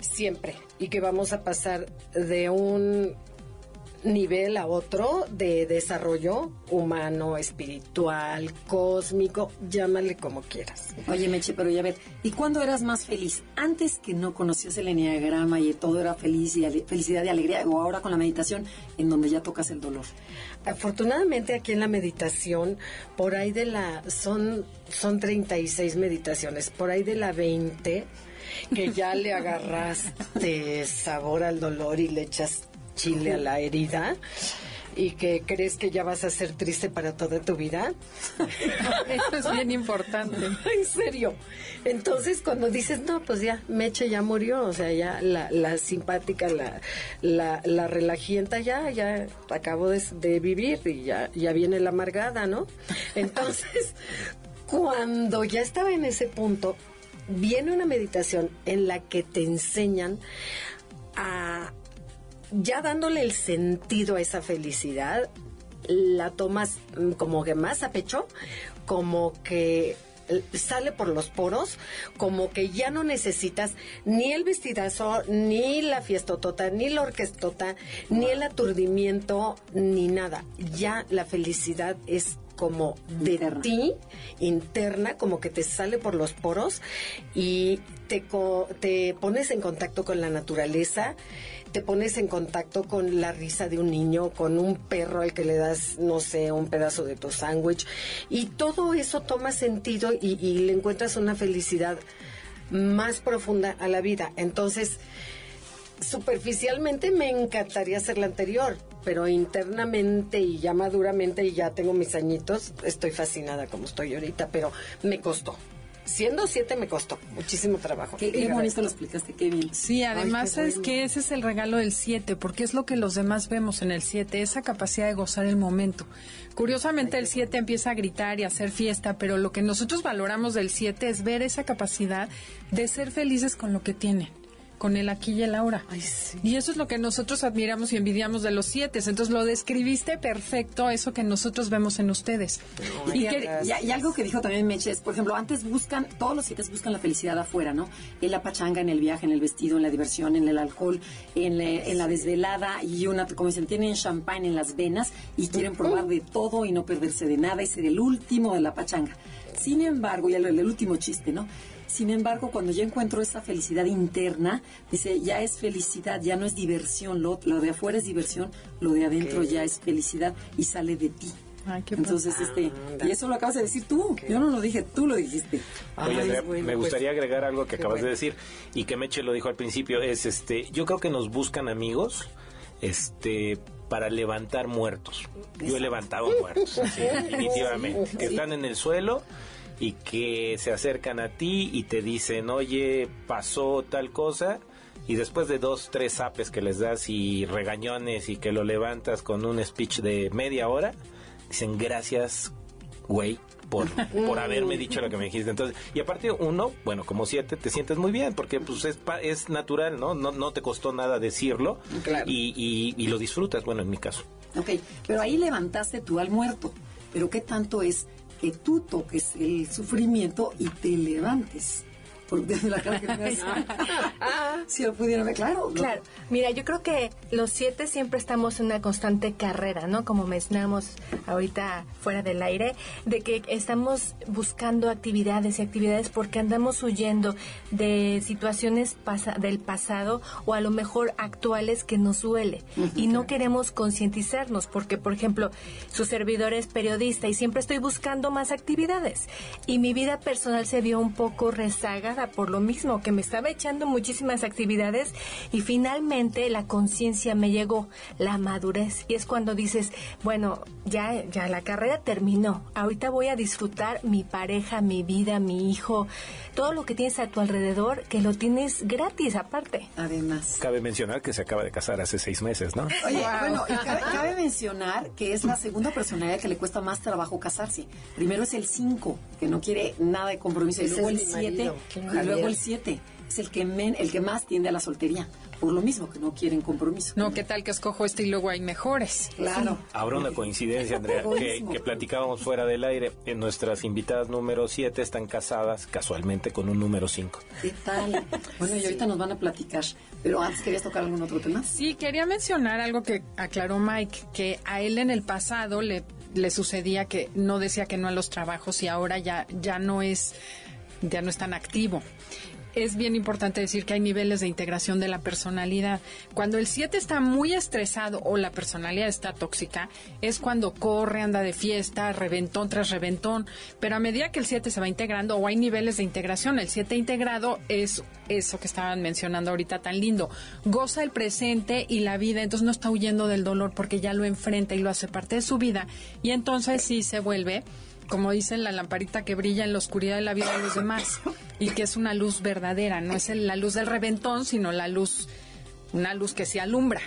Siempre. 0.00 0.56
Y 0.78 0.88
que 0.88 1.00
vamos 1.00 1.32
a 1.32 1.44
pasar 1.44 1.86
de 2.14 2.48
un 2.48 3.14
nivel 4.04 4.56
a 4.56 4.66
otro 4.66 5.24
de 5.30 5.66
desarrollo 5.66 6.50
humano, 6.70 7.36
espiritual, 7.36 8.52
cósmico, 8.66 9.52
llámale 9.68 10.16
como 10.16 10.40
quieras. 10.42 10.94
Oye, 11.08 11.28
Meche, 11.28 11.52
pero 11.52 11.70
ya 11.70 11.82
ver, 11.82 11.96
¿y 12.22 12.32
cuándo 12.32 12.62
eras 12.62 12.82
más 12.82 13.06
feliz? 13.06 13.42
¿Antes 13.56 13.98
que 13.98 14.14
no 14.14 14.34
conocías 14.34 14.76
el 14.78 14.88
enneagrama 14.88 15.60
y 15.60 15.72
todo 15.74 16.00
era 16.00 16.14
feliz 16.14 16.56
y 16.56 16.68
felicidad 16.80 17.24
y 17.24 17.28
alegría, 17.28 17.66
o 17.66 17.80
ahora 17.80 18.00
con 18.00 18.10
la 18.10 18.16
meditación, 18.16 18.64
en 18.98 19.08
donde 19.08 19.28
ya 19.28 19.42
tocas 19.42 19.70
el 19.70 19.80
dolor? 19.80 20.04
Afortunadamente 20.64 21.54
aquí 21.54 21.72
en 21.72 21.80
la 21.80 21.88
meditación, 21.88 22.78
por 23.16 23.34
ahí 23.34 23.52
de 23.52 23.66
la, 23.66 24.02
son, 24.08 24.64
son 24.88 25.18
36 25.18 25.96
meditaciones, 25.96 26.70
por 26.70 26.90
ahí 26.90 27.02
de 27.02 27.16
la 27.16 27.32
20, 27.32 28.04
que 28.74 28.92
ya 28.92 29.14
le 29.14 29.32
agarraste 29.34 30.86
sabor 30.86 31.42
al 31.42 31.58
dolor 31.58 31.98
y 31.98 32.08
le 32.08 32.22
echas 32.22 32.68
chile 32.94 33.32
a 33.32 33.38
la 33.38 33.58
herida 33.58 34.16
y 34.96 35.12
que 35.12 35.42
crees 35.46 35.76
que 35.76 35.90
ya 35.90 36.04
vas 36.04 36.24
a 36.24 36.30
ser 36.30 36.52
triste 36.52 36.90
para 36.90 37.16
toda 37.16 37.40
tu 37.40 37.56
vida. 37.56 37.92
Eso 39.08 39.36
es 39.36 39.52
bien 39.52 39.70
importante. 39.70 40.36
en 40.78 40.84
serio. 40.84 41.34
Entonces, 41.84 42.42
cuando 42.42 42.70
dices, 42.70 43.00
no, 43.00 43.22
pues 43.22 43.40
ya, 43.40 43.62
Meche 43.68 44.08
ya 44.08 44.22
murió, 44.22 44.62
o 44.62 44.72
sea, 44.72 44.92
ya 44.92 45.20
la, 45.20 45.50
la 45.50 45.78
simpática, 45.78 46.48
la, 46.48 46.80
la, 47.20 47.60
la, 47.64 47.88
relajienta 47.88 48.60
ya, 48.60 48.90
ya 48.90 49.26
acabó 49.50 49.88
de, 49.88 50.02
de, 50.20 50.40
vivir 50.40 50.80
y 50.84 51.04
ya, 51.04 51.30
ya 51.34 51.52
viene 51.52 51.80
la 51.80 51.90
amargada, 51.90 52.46
¿no? 52.46 52.66
Entonces, 53.14 53.94
cuando 54.66 55.44
ya 55.44 55.60
estaba 55.60 55.92
en 55.92 56.04
ese 56.04 56.26
punto, 56.26 56.76
viene 57.28 57.72
una 57.72 57.86
meditación 57.86 58.50
en 58.66 58.86
la 58.86 59.00
que 59.00 59.22
te 59.22 59.42
enseñan 59.42 60.18
a 61.16 61.72
ya 62.52 62.82
dándole 62.82 63.22
el 63.22 63.32
sentido 63.32 64.16
a 64.16 64.20
esa 64.20 64.42
felicidad, 64.42 65.30
la 65.88 66.30
tomas 66.30 66.78
mm, 66.96 67.12
como 67.12 67.44
que 67.44 67.54
más 67.54 67.82
a 67.82 67.90
pecho, 67.90 68.26
como 68.86 69.32
que 69.42 69.96
eh, 70.28 70.42
sale 70.54 70.92
por 70.92 71.08
los 71.08 71.28
poros, 71.28 71.78
como 72.16 72.50
que 72.50 72.70
ya 72.70 72.90
no 72.90 73.04
necesitas 73.04 73.72
ni 74.04 74.32
el 74.32 74.44
vestidazo, 74.44 75.22
ni 75.28 75.82
la 75.82 76.02
fiestotota, 76.02 76.70
ni 76.70 76.88
la 76.88 77.02
orquestota, 77.02 77.76
ni 78.08 78.26
el 78.26 78.42
aturdimiento, 78.42 79.56
ni 79.74 80.08
nada. 80.08 80.44
Ya 80.74 81.06
la 81.10 81.24
felicidad 81.24 81.96
es 82.06 82.38
como 82.56 82.94
de 83.08 83.38
ti, 83.62 83.94
interna, 84.38 85.16
como 85.16 85.40
que 85.40 85.50
te 85.50 85.64
sale 85.64 85.98
por 85.98 86.14
los 86.14 86.32
poros 86.32 86.80
y 87.34 87.80
te, 88.06 88.22
te 88.78 89.16
pones 89.20 89.50
en 89.50 89.60
contacto 89.60 90.04
con 90.04 90.20
la 90.20 90.28
naturaleza, 90.28 91.16
te 91.72 91.80
pones 91.80 92.18
en 92.18 92.28
contacto 92.28 92.84
con 92.84 93.20
la 93.20 93.32
risa 93.32 93.68
de 93.68 93.78
un 93.78 93.90
niño, 93.90 94.30
con 94.30 94.58
un 94.58 94.76
perro 94.76 95.22
al 95.22 95.32
que 95.32 95.44
le 95.44 95.56
das, 95.56 95.98
no 95.98 96.20
sé, 96.20 96.52
un 96.52 96.68
pedazo 96.68 97.04
de 97.04 97.16
tu 97.16 97.30
sándwich. 97.30 97.86
Y 98.28 98.46
todo 98.46 98.94
eso 98.94 99.22
toma 99.22 99.52
sentido 99.52 100.12
y, 100.12 100.38
y, 100.40 100.58
le 100.58 100.72
encuentras 100.72 101.16
una 101.16 101.34
felicidad 101.34 101.98
más 102.70 103.20
profunda 103.20 103.76
a 103.78 103.88
la 103.88 104.00
vida. 104.00 104.32
Entonces, 104.36 104.98
superficialmente 106.00 107.10
me 107.10 107.30
encantaría 107.30 108.00
ser 108.00 108.18
la 108.18 108.26
anterior, 108.26 108.76
pero 109.04 109.26
internamente 109.26 110.40
y 110.40 110.58
ya 110.58 110.74
maduramente 110.74 111.44
y 111.44 111.52
ya 111.52 111.70
tengo 111.70 111.92
mis 111.92 112.14
añitos, 112.14 112.72
estoy 112.84 113.10
fascinada 113.12 113.66
como 113.66 113.84
estoy 113.84 114.14
ahorita, 114.14 114.48
pero 114.48 114.72
me 115.02 115.20
costó 115.20 115.56
siendo 116.04 116.46
siete 116.46 116.76
me 116.76 116.88
costó 116.88 117.18
muchísimo 117.34 117.78
trabajo. 117.78 118.16
Qué, 118.16 118.32
qué 118.32 118.52
bonito 118.52 118.80
lo 118.80 118.88
explicaste, 118.88 119.32
qué 119.32 119.50
bien. 119.50 119.72
Sí, 119.74 120.02
además 120.04 120.56
es 120.58 120.78
que 120.78 121.04
ese 121.04 121.20
es 121.20 121.30
el 121.32 121.42
regalo 121.42 121.76
del 121.76 121.92
siete, 121.92 122.36
porque 122.36 122.64
es 122.64 122.74
lo 122.74 122.84
que 122.84 122.96
los 122.96 123.14
demás 123.14 123.48
vemos 123.48 123.82
en 123.82 123.92
el 123.92 124.02
siete, 124.02 124.42
esa 124.42 124.62
capacidad 124.62 125.06
de 125.06 125.14
gozar 125.14 125.46
el 125.46 125.56
momento. 125.56 126.06
Curiosamente 126.54 127.18
el 127.18 127.26
siete 127.26 127.58
empieza 127.58 127.90
a 127.90 127.94
gritar 127.94 128.40
y 128.40 128.44
a 128.44 128.48
hacer 128.48 128.70
fiesta, 128.70 129.18
pero 129.18 129.38
lo 129.38 129.52
que 129.52 129.62
nosotros 129.62 130.02
valoramos 130.02 130.54
del 130.54 130.70
siete 130.70 131.08
es 131.08 131.24
ver 131.24 131.42
esa 131.42 131.64
capacidad 131.64 132.28
de 132.70 132.88
ser 132.88 133.10
felices 133.10 133.56
con 133.56 133.72
lo 133.72 133.82
que 133.82 133.94
tienen 133.94 134.41
con 134.82 134.96
el 134.96 135.10
aquí 135.10 135.30
y 135.30 135.44
el 135.44 135.54
ahora. 135.54 135.84
Y 136.42 136.56
eso 136.56 136.72
es 136.72 136.76
lo 136.76 136.88
que 136.88 136.98
nosotros 136.98 137.44
admiramos 137.44 137.92
y 137.92 137.96
envidiamos 137.98 138.42
de 138.42 138.50
los 138.50 138.66
siete. 138.66 138.98
Entonces 138.98 139.30
lo 139.32 139.44
describiste 139.44 140.18
perfecto, 140.18 140.90
eso 140.90 141.12
que 141.12 141.22
nosotros 141.22 141.70
vemos 141.70 142.00
en 142.00 142.10
ustedes. 142.10 142.58
y, 143.14 143.28
y, 143.28 143.90
algo 143.92 144.12
que 144.12 144.24
dijo 144.24 144.40
también 144.40 144.66
Meche 144.66 144.90
es, 144.90 144.98
por 144.98 145.12
ejemplo, 145.12 145.36
antes 145.36 145.62
buscan, 145.62 146.08
todos 146.18 146.34
los 146.34 146.46
siete 146.46 146.64
buscan 146.68 146.92
la 146.92 146.98
felicidad 146.98 147.38
afuera, 147.38 147.72
¿no? 147.72 147.88
En 148.20 148.32
la 148.32 148.42
pachanga, 148.42 148.80
en 148.80 148.88
el 148.88 148.98
viaje, 148.98 149.24
en 149.24 149.30
el 149.30 149.38
vestido, 149.38 149.76
en 149.76 149.84
la 149.84 149.90
diversión, 149.90 150.34
en 150.34 150.48
el 150.48 150.58
alcohol, 150.58 151.00
en, 151.36 151.60
en 151.60 151.96
la 151.96 152.08
desvelada 152.08 152.82
y 152.82 153.06
una, 153.06 153.28
como 153.28 153.50
dicen, 153.50 153.66
tienen 153.66 153.94
champán 153.94 154.44
en 154.44 154.56
las 154.56 154.74
venas 154.74 155.12
y 155.36 155.46
quieren 155.46 155.76
probar 155.76 156.08
de 156.08 156.22
todo 156.22 156.64
y 156.64 156.72
no 156.72 156.84
perderse 156.84 157.26
de 157.26 157.36
nada 157.36 157.62
y 157.62 157.68
ser 157.68 157.84
el 157.84 158.00
último 158.00 158.52
de 158.54 158.60
la 158.62 158.74
pachanga. 158.74 159.16
Sin 159.56 159.80
embargo, 159.80 160.28
y 160.28 160.34
el, 160.34 160.44
el 160.44 160.66
último 160.66 160.96
chiste, 160.96 161.30
¿no? 161.30 161.46
Sin 161.92 162.08
embargo, 162.08 162.50
cuando 162.50 162.72
yo 162.72 162.82
encuentro 162.82 163.20
esa 163.20 163.42
felicidad 163.42 163.84
interna, 163.84 164.62
dice, 164.90 165.20
ya 165.20 165.42
es 165.42 165.58
felicidad, 165.58 166.22
ya 166.22 166.36
no 166.36 166.46
es 166.46 166.54
diversión, 166.54 167.20
lo, 167.20 167.38
lo 167.44 167.60
de 167.60 167.68
afuera 167.68 167.98
es 167.98 168.06
diversión, 168.06 168.50
lo 168.80 168.92
de 168.92 169.04
adentro 169.04 169.42
ya 169.42 169.62
es 169.62 169.78
felicidad 169.78 170.34
y 170.56 170.64
sale 170.64 170.96
de 170.96 171.10
ti. 171.10 171.30
Entonces, 171.90 172.40
este, 172.40 172.72
y 173.04 173.10
eso 173.10 173.28
lo 173.28 173.34
acabas 173.34 173.56
de 173.56 173.62
decir 173.62 173.84
tú. 173.84 174.16
Yo 174.26 174.40
no 174.40 174.48
lo 174.48 174.62
dije, 174.62 174.82
tú 174.82 175.06
lo 175.06 175.16
dijiste. 175.16 175.60
Oye, 175.98 176.24
me 176.42 176.62
pues. 176.62 176.76
gustaría 176.76 177.10
agregar 177.10 177.44
algo 177.44 177.66
que 177.66 177.76
acabas 177.76 178.00
de 178.00 178.08
decir 178.08 178.34
y 178.72 178.84
que 178.84 178.96
Meche 178.96 179.22
lo 179.22 179.34
dijo 179.34 179.50
al 179.50 179.54
principio. 179.54 180.00
Es 180.00 180.24
este, 180.24 180.70
yo 180.72 180.86
creo 180.86 180.98
que 180.98 181.10
nos 181.10 181.30
buscan 181.30 181.68
amigos, 181.68 182.30
este, 182.80 183.58
para 183.90 184.08
levantar 184.08 184.66
muertos. 184.66 185.28
Yo 185.60 185.76
he 185.76 185.80
levantado 185.80 186.30
muertos, 186.40 186.80
definitivamente, 186.96 188.16
que 188.16 188.24
están 188.24 188.54
en 188.54 188.64
el 188.64 188.76
suelo 188.76 189.22
y 189.82 189.94
que 189.94 190.58
se 190.58 190.72
acercan 190.72 191.18
a 191.18 191.30
ti 191.30 191.68
y 191.72 191.82
te 191.82 192.02
dicen, 192.02 192.50
oye, 192.50 193.08
pasó 193.26 193.82
tal 193.82 194.12
cosa, 194.12 194.60
y 195.08 195.16
después 195.16 195.48
de 195.48 195.58
dos, 195.58 195.88
tres 195.90 196.20
apes 196.20 196.52
que 196.52 196.62
les 196.62 196.78
das 196.78 197.08
y 197.08 197.46
regañones 197.46 198.28
y 198.28 198.36
que 198.36 198.52
lo 198.52 198.62
levantas 198.62 199.22
con 199.22 199.44
un 199.44 199.62
speech 199.64 199.98
de 199.98 200.30
media 200.30 200.68
hora, 200.68 200.92
dicen 201.48 201.78
gracias, 201.78 202.52
güey, 203.08 203.40
por, 203.70 203.88
por 204.26 204.38
haberme 204.38 204.78
dicho 204.78 205.00
lo 205.00 205.10
que 205.10 205.16
me 205.16 205.24
dijiste. 205.24 205.50
Entonces, 205.50 205.76
y 205.94 205.98
aparte 205.98 206.30
uno, 206.30 206.70
bueno, 206.84 207.02
como 207.02 207.26
siete, 207.26 207.56
te 207.56 207.68
sientes 207.68 207.98
muy 207.98 208.12
bien, 208.12 208.34
porque 208.34 208.60
pues 208.60 208.84
es, 208.84 209.00
es 209.20 209.48
natural, 209.48 209.98
¿no? 209.98 210.14
¿no? 210.14 210.30
No 210.30 210.52
te 210.52 210.62
costó 210.62 210.92
nada 210.92 211.18
decirlo 211.18 211.80
y, 212.24 212.54
y, 212.56 212.94
y 212.96 213.08
lo 213.08 213.18
disfrutas, 213.18 213.64
bueno, 213.64 213.82
en 213.82 213.90
mi 213.90 213.96
caso. 213.96 214.22
Ok, 214.56 214.70
pero 215.08 215.22
ahí 215.22 215.38
levantaste 215.38 216.00
tú 216.00 216.20
al 216.20 216.30
muerto, 216.30 216.72
pero 217.12 217.30
¿qué 217.30 217.40
tanto 217.40 217.82
es 217.82 218.06
que 218.42 218.50
tú 218.50 218.80
toques 218.80 219.36
el 219.36 219.68
sufrimiento 219.70 220.52
y 220.58 220.68
te 220.68 220.88
levantes. 220.88 221.84
La 222.64 222.80
cara 222.80 223.00
que 223.00 223.36
si 224.66 224.84
lo 224.84 224.94
pudiera 224.94 225.22
ver, 225.24 225.34
claro. 225.34 225.70
Claro. 225.74 226.02
Mira, 226.30 226.50
yo 226.50 226.64
creo 226.64 226.82
que 226.82 227.10
los 227.30 227.50
siete 227.50 227.86
siempre 227.86 228.18
estamos 228.18 228.60
en 228.60 228.66
una 228.66 228.80
constante 228.80 229.32
carrera, 229.32 229.86
¿no? 229.86 230.04
Como 230.04 230.26
mencionamos 230.26 230.92
ahorita 231.26 231.84
fuera 232.00 232.22
del 232.22 232.42
aire, 232.42 232.74
de 233.04 233.20
que 233.20 233.42
estamos 233.48 234.14
buscando 234.26 234.90
actividades 234.90 235.58
y 235.58 235.62
actividades 235.62 236.08
porque 236.08 236.38
andamos 236.38 236.82
huyendo 236.82 237.34
de 237.70 238.22
situaciones 238.24 238.96
del 239.38 239.58
pasado 239.58 240.22
o 240.44 240.54
a 240.54 240.60
lo 240.60 240.70
mejor 240.70 241.14
actuales 241.18 241.84
que 241.84 241.98
nos 241.98 242.22
duele. 242.22 242.62
Y 242.96 243.08
no 243.08 243.26
queremos 243.26 243.72
concientizarnos 243.72 244.66
porque, 244.66 244.98
por 244.98 245.12
ejemplo, 245.12 245.50
su 245.90 246.04
servidor 246.04 246.52
es 246.54 246.66
periodista 246.66 247.28
y 247.28 247.34
siempre 247.34 247.60
estoy 247.60 247.78
buscando 247.78 248.30
más 248.30 248.52
actividades. 248.52 249.28
Y 249.66 249.78
mi 249.78 249.92
vida 249.92 250.20
personal 250.20 250.66
se 250.66 250.80
vio 250.80 250.98
un 250.98 251.14
poco 251.14 251.50
rezagada 251.50 252.21
por 252.30 252.50
lo 252.50 252.60
mismo, 252.60 253.02
que 253.02 253.12
me 253.12 253.20
estaba 253.20 253.50
echando 253.50 253.86
muchísimas 253.86 254.44
actividades 254.44 255.12
y 255.52 255.60
finalmente 255.60 256.48
la 256.50 256.66
conciencia 256.66 257.34
me 257.34 257.50
llegó, 257.50 257.88
la 258.18 258.38
madurez. 258.38 259.04
Y 259.08 259.14
es 259.14 259.26
cuando 259.26 259.54
dices, 259.54 259.92
bueno, 260.22 260.62
ya, 260.84 261.24
ya 261.26 261.48
la 261.48 261.62
carrera 261.62 261.98
terminó, 261.98 262.62
ahorita 262.74 263.10
voy 263.10 263.28
a 263.28 263.36
disfrutar 263.36 264.00
mi 264.04 264.24
pareja, 264.24 264.80
mi 264.80 265.02
vida, 265.02 265.38
mi 265.38 265.70
hijo, 265.70 266.06
todo 266.54 266.72
lo 266.72 266.84
que 266.84 266.94
tienes 266.94 267.18
a 267.18 267.28
tu 267.28 267.40
alrededor, 267.40 268.02
que 268.04 268.20
lo 268.20 268.34
tienes 268.34 268.86
gratis 268.86 269.36
aparte. 269.36 269.88
Además. 269.96 270.58
Cabe 270.60 270.80
mencionar 270.80 271.22
que 271.22 271.32
se 271.32 271.42
acaba 271.42 271.64
de 271.64 271.70
casar 271.70 272.00
hace 272.00 272.18
seis 272.18 272.42
meses, 272.42 272.76
¿no? 272.76 272.88
Oye, 273.06 273.24
bueno, 273.40 273.64
cabe, 273.66 274.00
cabe, 274.00 274.34
mencionar 274.34 275.10
que 275.10 275.32
es 275.32 275.44
la 275.44 275.56
segunda 275.56 275.90
personalidad 275.90 276.40
que 276.40 276.48
le 276.48 276.56
cuesta 276.56 276.80
más 276.80 277.00
trabajo 277.00 277.38
casarse. 277.38 277.86
Primero 278.14 278.42
es 278.42 278.54
el 278.54 278.66
5, 278.66 279.18
que 279.40 279.46
no 279.48 279.60
quiere 279.60 279.94
nada 279.98 280.30
de 280.30 280.38
compromiso, 280.38 280.82
y 280.82 280.88
luego 280.88 281.08
el 281.08 281.18
7, 281.18 281.72
y 282.14 282.24
luego 282.24 282.46
el 282.46 282.56
7 282.56 283.00
es 283.32 283.38
el 283.38 283.50
que, 283.50 283.64
men, 283.64 283.96
el 283.98 284.10
que 284.10 284.20
más 284.20 284.46
tiende 284.46 284.68
a 284.68 284.72
la 284.72 284.80
soltería. 284.80 285.26
Por 285.58 285.72
lo 285.72 285.80
mismo 285.80 286.10
que 286.10 286.18
no 286.18 286.34
quieren 286.34 286.60
compromiso. 286.60 287.14
No, 287.16 287.32
¿qué 287.32 287.44
tal 287.44 287.62
que 287.62 287.70
escojo 287.70 288.04
este 288.04 288.24
y 288.24 288.26
luego 288.26 288.50
hay 288.50 288.60
mejores? 288.60 289.30
Claro. 289.36 289.78
Habrá 289.92 290.18
una 290.18 290.32
coincidencia, 290.32 290.96
Andrea, 290.96 291.22
que, 291.38 291.64
que, 291.70 291.78
platicábamos 291.78 292.40
fuera 292.40 292.66
del 292.66 292.82
aire. 292.82 293.12
En 293.26 293.38
nuestras 293.38 293.84
invitadas 293.84 294.28
número 294.28 294.66
7 294.66 295.00
están 295.00 295.26
casadas 295.26 295.86
casualmente 295.86 296.50
con 296.50 296.68
un 296.68 296.80
número 296.80 297.06
5. 297.06 297.38
¿Qué 297.62 297.70
tal? 297.84 298.24
Bueno, 298.58 298.76
y 298.76 298.84
ahorita 298.84 299.06
nos 299.06 299.18
van 299.18 299.32
a 299.32 299.36
platicar. 299.36 299.84
Pero 300.22 300.42
antes, 300.42 300.62
¿querías 300.62 300.82
tocar 300.82 301.04
algún 301.04 301.22
otro 301.22 301.40
tema? 301.40 301.62
Sí, 301.62 301.94
quería 301.94 302.26
mencionar 302.26 302.80
algo 302.80 303.04
que 303.04 303.22
aclaró 303.36 303.78
Mike, 303.78 304.18
que 304.32 304.58
a 304.64 304.80
él 304.80 304.98
en 304.98 305.10
el 305.10 305.22
pasado 305.22 305.80
le, 305.80 306.02
le 306.34 306.50
sucedía 306.50 307.04
que 307.04 307.30
no 307.34 307.58
decía 307.58 307.86
que 307.86 307.96
no 307.96 308.08
a 308.08 308.12
los 308.12 308.30
trabajos 308.30 308.82
y 308.82 308.88
ahora 308.88 309.18
ya, 309.18 309.46
ya 309.60 309.78
no 309.78 310.02
es 310.02 310.34
ya 311.02 311.22
no 311.22 311.30
es 311.30 311.36
tan 311.36 311.54
activo 311.54 312.02
es 312.74 312.96
bien 312.96 313.14
importante 313.14 313.60
decir 313.60 313.84
que 313.84 313.94
hay 313.94 314.00
niveles 314.00 314.40
de 314.40 314.46
integración 314.46 315.00
de 315.00 315.08
la 315.08 315.20
personalidad. 315.20 316.00
Cuando 316.34 316.58
el 316.58 316.66
7 316.66 316.96
está 316.96 317.20
muy 317.20 317.52
estresado 317.52 318.20
o 318.24 318.36
la 318.36 318.50
personalidad 318.50 319.08
está 319.08 319.32
tóxica, 319.32 319.88
es 320.20 320.38
cuando 320.38 320.72
corre, 320.72 321.22
anda 321.22 321.40
de 321.42 321.52
fiesta, 321.52 322.12
reventón 322.12 322.68
tras 322.68 322.90
reventón. 322.90 323.46
Pero 323.80 323.96
a 323.96 324.00
medida 324.00 324.30
que 324.30 324.40
el 324.40 324.46
7 324.46 324.70
se 324.70 324.80
va 324.80 324.88
integrando 324.88 325.36
o 325.36 325.46
hay 325.46 325.56
niveles 325.56 325.98
de 325.98 326.04
integración, 326.04 326.58
el 326.58 326.68
7 326.68 326.96
integrado 326.96 327.58
es 327.68 328.02
eso 328.28 328.58
que 328.58 328.66
estaban 328.66 329.02
mencionando 329.02 329.50
ahorita 329.50 329.80
tan 329.80 330.00
lindo. 330.00 330.30
Goza 330.64 331.02
el 331.02 331.10
presente 331.10 331.84
y 331.88 332.00
la 332.00 332.16
vida, 332.16 332.42
entonces 332.42 332.64
no 332.64 332.70
está 332.70 332.90
huyendo 332.90 333.28
del 333.28 333.44
dolor 333.44 333.72
porque 333.74 334.00
ya 334.00 334.14
lo 334.14 334.24
enfrenta 334.24 334.74
y 334.74 334.78
lo 334.78 334.90
hace 334.90 335.08
parte 335.08 335.36
de 335.36 335.42
su 335.42 335.58
vida. 335.58 335.86
Y 336.22 336.30
entonces 336.30 336.82
sí 336.82 337.02
se 337.02 337.20
vuelve 337.20 337.64
como 338.12 338.30
dicen, 338.30 338.62
la 338.62 338.72
lamparita 338.72 339.24
que 339.24 339.34
brilla 339.34 339.64
en 339.64 339.72
la 339.72 339.78
oscuridad 339.78 340.16
de 340.16 340.20
la 340.20 340.34
vida 340.34 340.52
de 340.52 340.58
los 340.58 340.74
demás 340.74 341.22
y 341.58 341.70
que 341.70 341.82
es 341.82 341.96
una 341.96 342.12
luz 342.12 342.42
verdadera, 342.42 343.00
no 343.00 343.14
es 343.14 343.30
la 343.30 343.56
luz 343.56 343.72
del 343.72 343.86
reventón, 343.86 344.44
sino 344.44 344.70
la 344.70 344.86
luz, 344.86 345.28
una 345.94 346.12
luz 346.12 346.34
que 346.34 346.44
se 346.44 346.60
alumbra. 346.60 347.00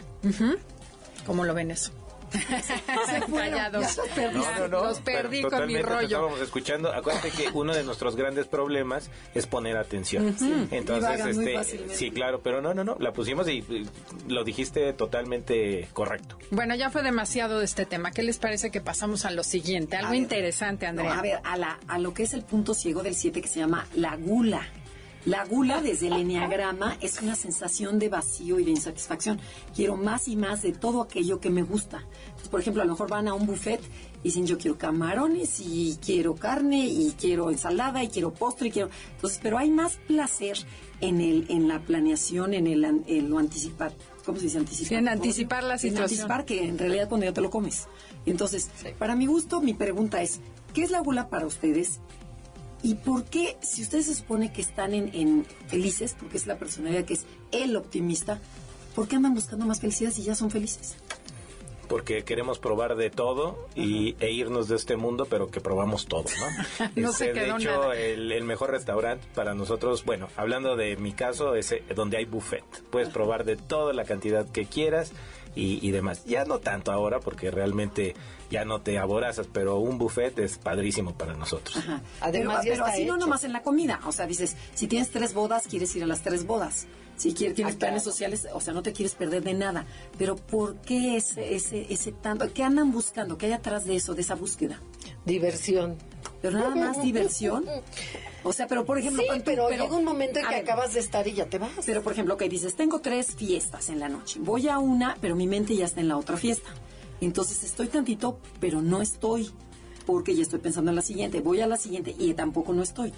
¿Cómo 1.27 1.45
lo 1.45 1.53
ven 1.53 1.69
eso? 1.69 1.91
Se 3.09 3.21
fueron, 3.21 3.49
Callados. 3.51 3.95
ya 3.95 4.01
los 4.01 4.09
perdí. 4.11 4.37
No, 4.39 4.59
no, 4.59 4.67
no. 4.67 4.83
Los 4.85 4.99
perdí 4.99 5.41
con 5.43 5.67
mi 5.67 5.81
rollo. 5.81 6.01
Estábamos 6.01 6.41
escuchando. 6.41 6.91
Acuérdate 6.93 7.31
que 7.31 7.49
uno 7.53 7.73
de 7.73 7.83
nuestros 7.83 8.15
grandes 8.15 8.47
problemas 8.47 9.09
es 9.33 9.47
poner 9.47 9.77
atención. 9.77 10.35
Entonces, 10.71 10.85
Divagan 10.85 11.35
muy 11.35 11.43
este, 11.45 11.53
fácilmente. 11.57 11.95
sí, 11.95 12.11
claro, 12.11 12.41
pero 12.41 12.61
no, 12.61 12.73
no, 12.73 12.83
no. 12.83 12.97
La 12.99 13.13
pusimos 13.13 13.47
y 13.49 13.63
lo 14.27 14.43
dijiste 14.43 14.93
totalmente 14.93 15.87
correcto. 15.93 16.37
Bueno, 16.51 16.75
ya 16.75 16.89
fue 16.89 17.03
demasiado 17.03 17.59
de 17.59 17.65
este 17.65 17.85
tema. 17.85 18.11
¿Qué 18.11 18.23
les 18.23 18.37
parece 18.37 18.71
que 18.71 18.81
pasamos 18.81 19.25
a 19.25 19.31
lo 19.31 19.43
siguiente? 19.43 19.95
Algo 19.97 20.11
ver. 20.11 20.19
interesante, 20.19 20.85
No, 20.91 21.01
Andrea. 21.01 21.17
a 21.17 21.21
ver, 21.21 21.39
a, 21.43 21.57
la, 21.57 21.79
a 21.87 21.99
lo 21.99 22.13
que 22.13 22.23
es 22.23 22.33
el 22.33 22.43
punto 22.43 22.73
ciego 22.73 23.03
del 23.03 23.15
7 23.15 23.41
que 23.41 23.47
se 23.47 23.59
llama 23.59 23.87
la 23.95 24.15
gula. 24.15 24.67
La 25.25 25.43
gula 25.43 25.81
desde 25.81 26.07
el 26.07 26.13
enneagrama 26.13 26.97
es 27.01 27.19
una 27.19 27.35
sensación 27.35 27.97
de 27.97 28.09
vacío 28.09 28.59
y 28.59 28.63
de 28.63 28.69
insatisfacción. 28.71 29.39
Quiero 29.75 29.97
más 29.97 30.27
y 30.27 30.35
más 30.35 30.61
de 30.61 30.71
todo 30.71 31.01
aquello 31.01 31.39
que 31.39 31.49
me 31.49 31.63
gusta. 31.63 32.03
Entonces, 32.27 32.49
por 32.49 32.59
ejemplo, 32.59 32.83
a 32.83 32.85
lo 32.85 32.91
mejor 32.91 33.09
van 33.09 33.27
a 33.27 33.33
un 33.33 33.47
buffet 33.47 33.81
y 34.21 34.25
dicen 34.29 34.45
yo 34.45 34.59
quiero 34.59 34.77
camarones 34.77 35.59
y 35.59 35.97
quiero 36.03 36.35
carne 36.35 36.85
y 36.85 37.15
quiero 37.19 37.49
ensalada 37.49 38.03
y 38.03 38.09
quiero 38.09 38.33
postre 38.33 38.67
y 38.67 38.71
quiero... 38.71 38.89
Entonces, 39.15 39.39
pero 39.41 39.57
hay 39.57 39.71
más 39.71 39.97
placer 40.07 40.57
en 41.01 41.19
el 41.19 41.47
en 41.49 41.67
la 41.67 41.79
planeación, 41.81 42.53
en, 42.53 42.67
el, 42.67 42.83
en 42.85 43.29
lo 43.29 43.39
anticipar. 43.39 43.93
¿Cómo 44.25 44.37
se 44.37 44.45
dice 44.45 44.59
anticipar? 44.59 44.89
Sí, 44.89 44.95
en 44.95 45.07
anticipar 45.07 45.63
la 45.63 45.73
En 45.73 45.79
situación. 45.79 46.03
anticipar 46.03 46.45
que 46.45 46.63
en 46.67 46.77
realidad 46.77 47.09
cuando 47.09 47.25
ya 47.25 47.33
te 47.33 47.41
lo 47.41 47.49
comes. 47.49 47.87
Entonces, 48.27 48.69
para 48.99 49.15
mi 49.15 49.25
gusto, 49.25 49.59
mi 49.59 49.73
pregunta 49.73 50.21
es, 50.21 50.39
¿qué 50.75 50.83
es 50.83 50.91
la 50.91 50.99
gula 50.99 51.29
para 51.29 51.47
ustedes? 51.47 51.99
¿Y 52.83 52.95
por 52.95 53.25
qué, 53.25 53.57
si 53.61 53.81
ustedes 53.81 54.05
se 54.05 54.15
supone 54.15 54.53
que 54.53 54.61
están 54.61 54.93
en, 54.93 55.09
en 55.13 55.45
felices, 55.67 56.15
porque 56.19 56.37
es 56.37 56.45
la 56.45 56.57
personalidad 56.57 57.05
que 57.05 57.15
es 57.15 57.25
el 57.51 57.75
optimista, 57.75 58.39
¿por 58.93 59.07
qué 59.07 59.15
andan 59.15 59.33
buscando 59.33 59.65
más 59.65 59.79
felicidad 59.79 60.11
si 60.11 60.23
ya 60.23 60.35
son 60.35 60.51
felices? 60.51 60.95
Porque 61.87 62.23
queremos 62.23 62.59
probar 62.59 62.95
de 62.95 63.09
todo 63.09 63.67
y, 63.75 64.15
e 64.19 64.31
irnos 64.31 64.67
de 64.67 64.75
este 64.75 64.95
mundo, 64.97 65.25
pero 65.29 65.49
que 65.49 65.61
probamos 65.61 66.05
todo, 66.07 66.25
¿no? 66.39 66.89
No 66.95 67.11
se 67.13 67.27
Este, 67.27 67.39
quedó 67.39 67.55
de 67.57 67.61
hecho, 67.63 67.71
nada. 67.81 67.95
el, 67.97 68.31
el 68.31 68.43
mejor 68.43 68.71
restaurante 68.71 69.27
para 69.35 69.53
nosotros, 69.53 70.03
bueno, 70.05 70.27
hablando 70.35 70.75
de 70.75 70.95
mi 70.97 71.13
caso, 71.13 71.55
es 71.55 71.71
eh, 71.71 71.83
donde 71.95 72.17
hay 72.17 72.25
buffet. 72.25 72.63
Puedes 72.89 73.09
probar 73.09 73.45
de 73.45 73.55
toda 73.55 73.93
la 73.93 74.03
cantidad 74.05 74.47
que 74.49 74.65
quieras 74.65 75.11
y, 75.55 75.85
y 75.87 75.91
demás. 75.91 76.25
Ya 76.25 76.43
no 76.45 76.59
tanto 76.59 76.91
ahora, 76.91 77.19
porque 77.19 77.49
realmente 77.51 78.15
ya 78.51 78.65
no 78.65 78.81
te 78.81 78.97
aborazas, 78.99 79.47
pero 79.51 79.77
un 79.77 79.97
buffet 79.97 80.37
es 80.39 80.57
padrísimo 80.57 81.13
para 81.13 81.33
nosotros. 81.33 81.77
Ajá. 81.77 82.01
Además, 82.21 82.61
pero, 82.63 82.75
pero 82.75 82.85
así 82.85 83.05
no 83.05 83.15
hecho. 83.15 83.25
nomás 83.25 83.43
en 83.43 83.53
la 83.53 83.61
comida. 83.63 83.99
O 84.05 84.11
sea, 84.11 84.27
dices, 84.27 84.55
si 84.73 84.87
tienes 84.87 85.11
tres 85.11 85.33
bodas, 85.33 85.67
quieres 85.67 85.95
ir 85.95 86.03
a 86.03 86.07
las 86.07 86.21
tres 86.21 86.45
bodas. 86.45 86.87
Si 87.17 87.33
quieres, 87.33 87.55
tienes 87.55 87.75
planes 87.77 88.03
sociales, 88.03 88.45
o 88.53 88.59
sea, 88.59 88.73
no 88.73 88.81
te 88.83 88.91
quieres 88.91 89.15
perder 89.15 89.41
de 89.43 89.53
nada. 89.53 89.85
Pero 90.17 90.35
¿por 90.35 90.75
qué 90.81 91.15
ese, 91.15 91.55
ese, 91.55 91.85
ese 91.91 92.11
tanto? 92.11 92.51
¿Qué 92.53 92.61
andan 92.63 92.91
buscando? 92.91 93.37
¿Qué 93.37 93.45
hay 93.47 93.51
atrás 93.53 93.85
de 93.85 93.95
eso, 93.95 94.13
de 94.13 94.21
esa 94.21 94.35
búsqueda? 94.35 94.81
Diversión. 95.25 95.97
Pero 96.41 96.57
nada 96.57 96.75
más 96.75 97.01
diversión. 97.01 97.65
O 98.43 98.51
sea, 98.53 98.67
pero 98.67 98.85
por 98.85 98.97
ejemplo... 98.97 99.23
Sí, 99.23 99.29
tú- 99.39 99.43
pero, 99.45 99.69
llega 99.69 99.85
un 99.85 100.03
momento 100.03 100.39
en 100.39 100.45
que 100.45 100.51
ver, 100.55 100.63
acabas 100.63 100.93
de 100.93 100.99
estar 100.99 101.25
y 101.27 101.33
ya 101.33 101.45
te 101.45 101.57
vas. 101.57 101.71
Pero, 101.85 102.03
por 102.03 102.13
ejemplo, 102.13 102.37
que 102.37 102.49
dices, 102.49 102.75
tengo 102.75 102.99
tres 102.99 103.33
fiestas 103.35 103.89
en 103.89 103.99
la 103.99 104.09
noche. 104.09 104.39
Voy 104.41 104.67
a 104.67 104.77
una, 104.77 105.17
pero 105.21 105.35
mi 105.35 105.47
mente 105.47 105.75
ya 105.75 105.85
está 105.85 106.01
en 106.01 106.09
la 106.09 106.17
otra 106.17 106.37
fiesta. 106.37 106.69
Entonces 107.21 107.63
estoy 107.63 107.87
tantito, 107.87 108.39
pero 108.59 108.81
no 108.81 109.01
estoy, 109.01 109.49
porque 110.05 110.35
ya 110.35 110.41
estoy 110.43 110.59
pensando 110.59 110.91
en 110.91 110.95
la 110.97 111.01
siguiente. 111.01 111.39
Voy 111.39 111.61
a 111.61 111.67
la 111.67 111.77
siguiente 111.77 112.13
y 112.19 112.33
tampoco 112.33 112.73
no 112.73 112.83
estoy. 112.83 113.13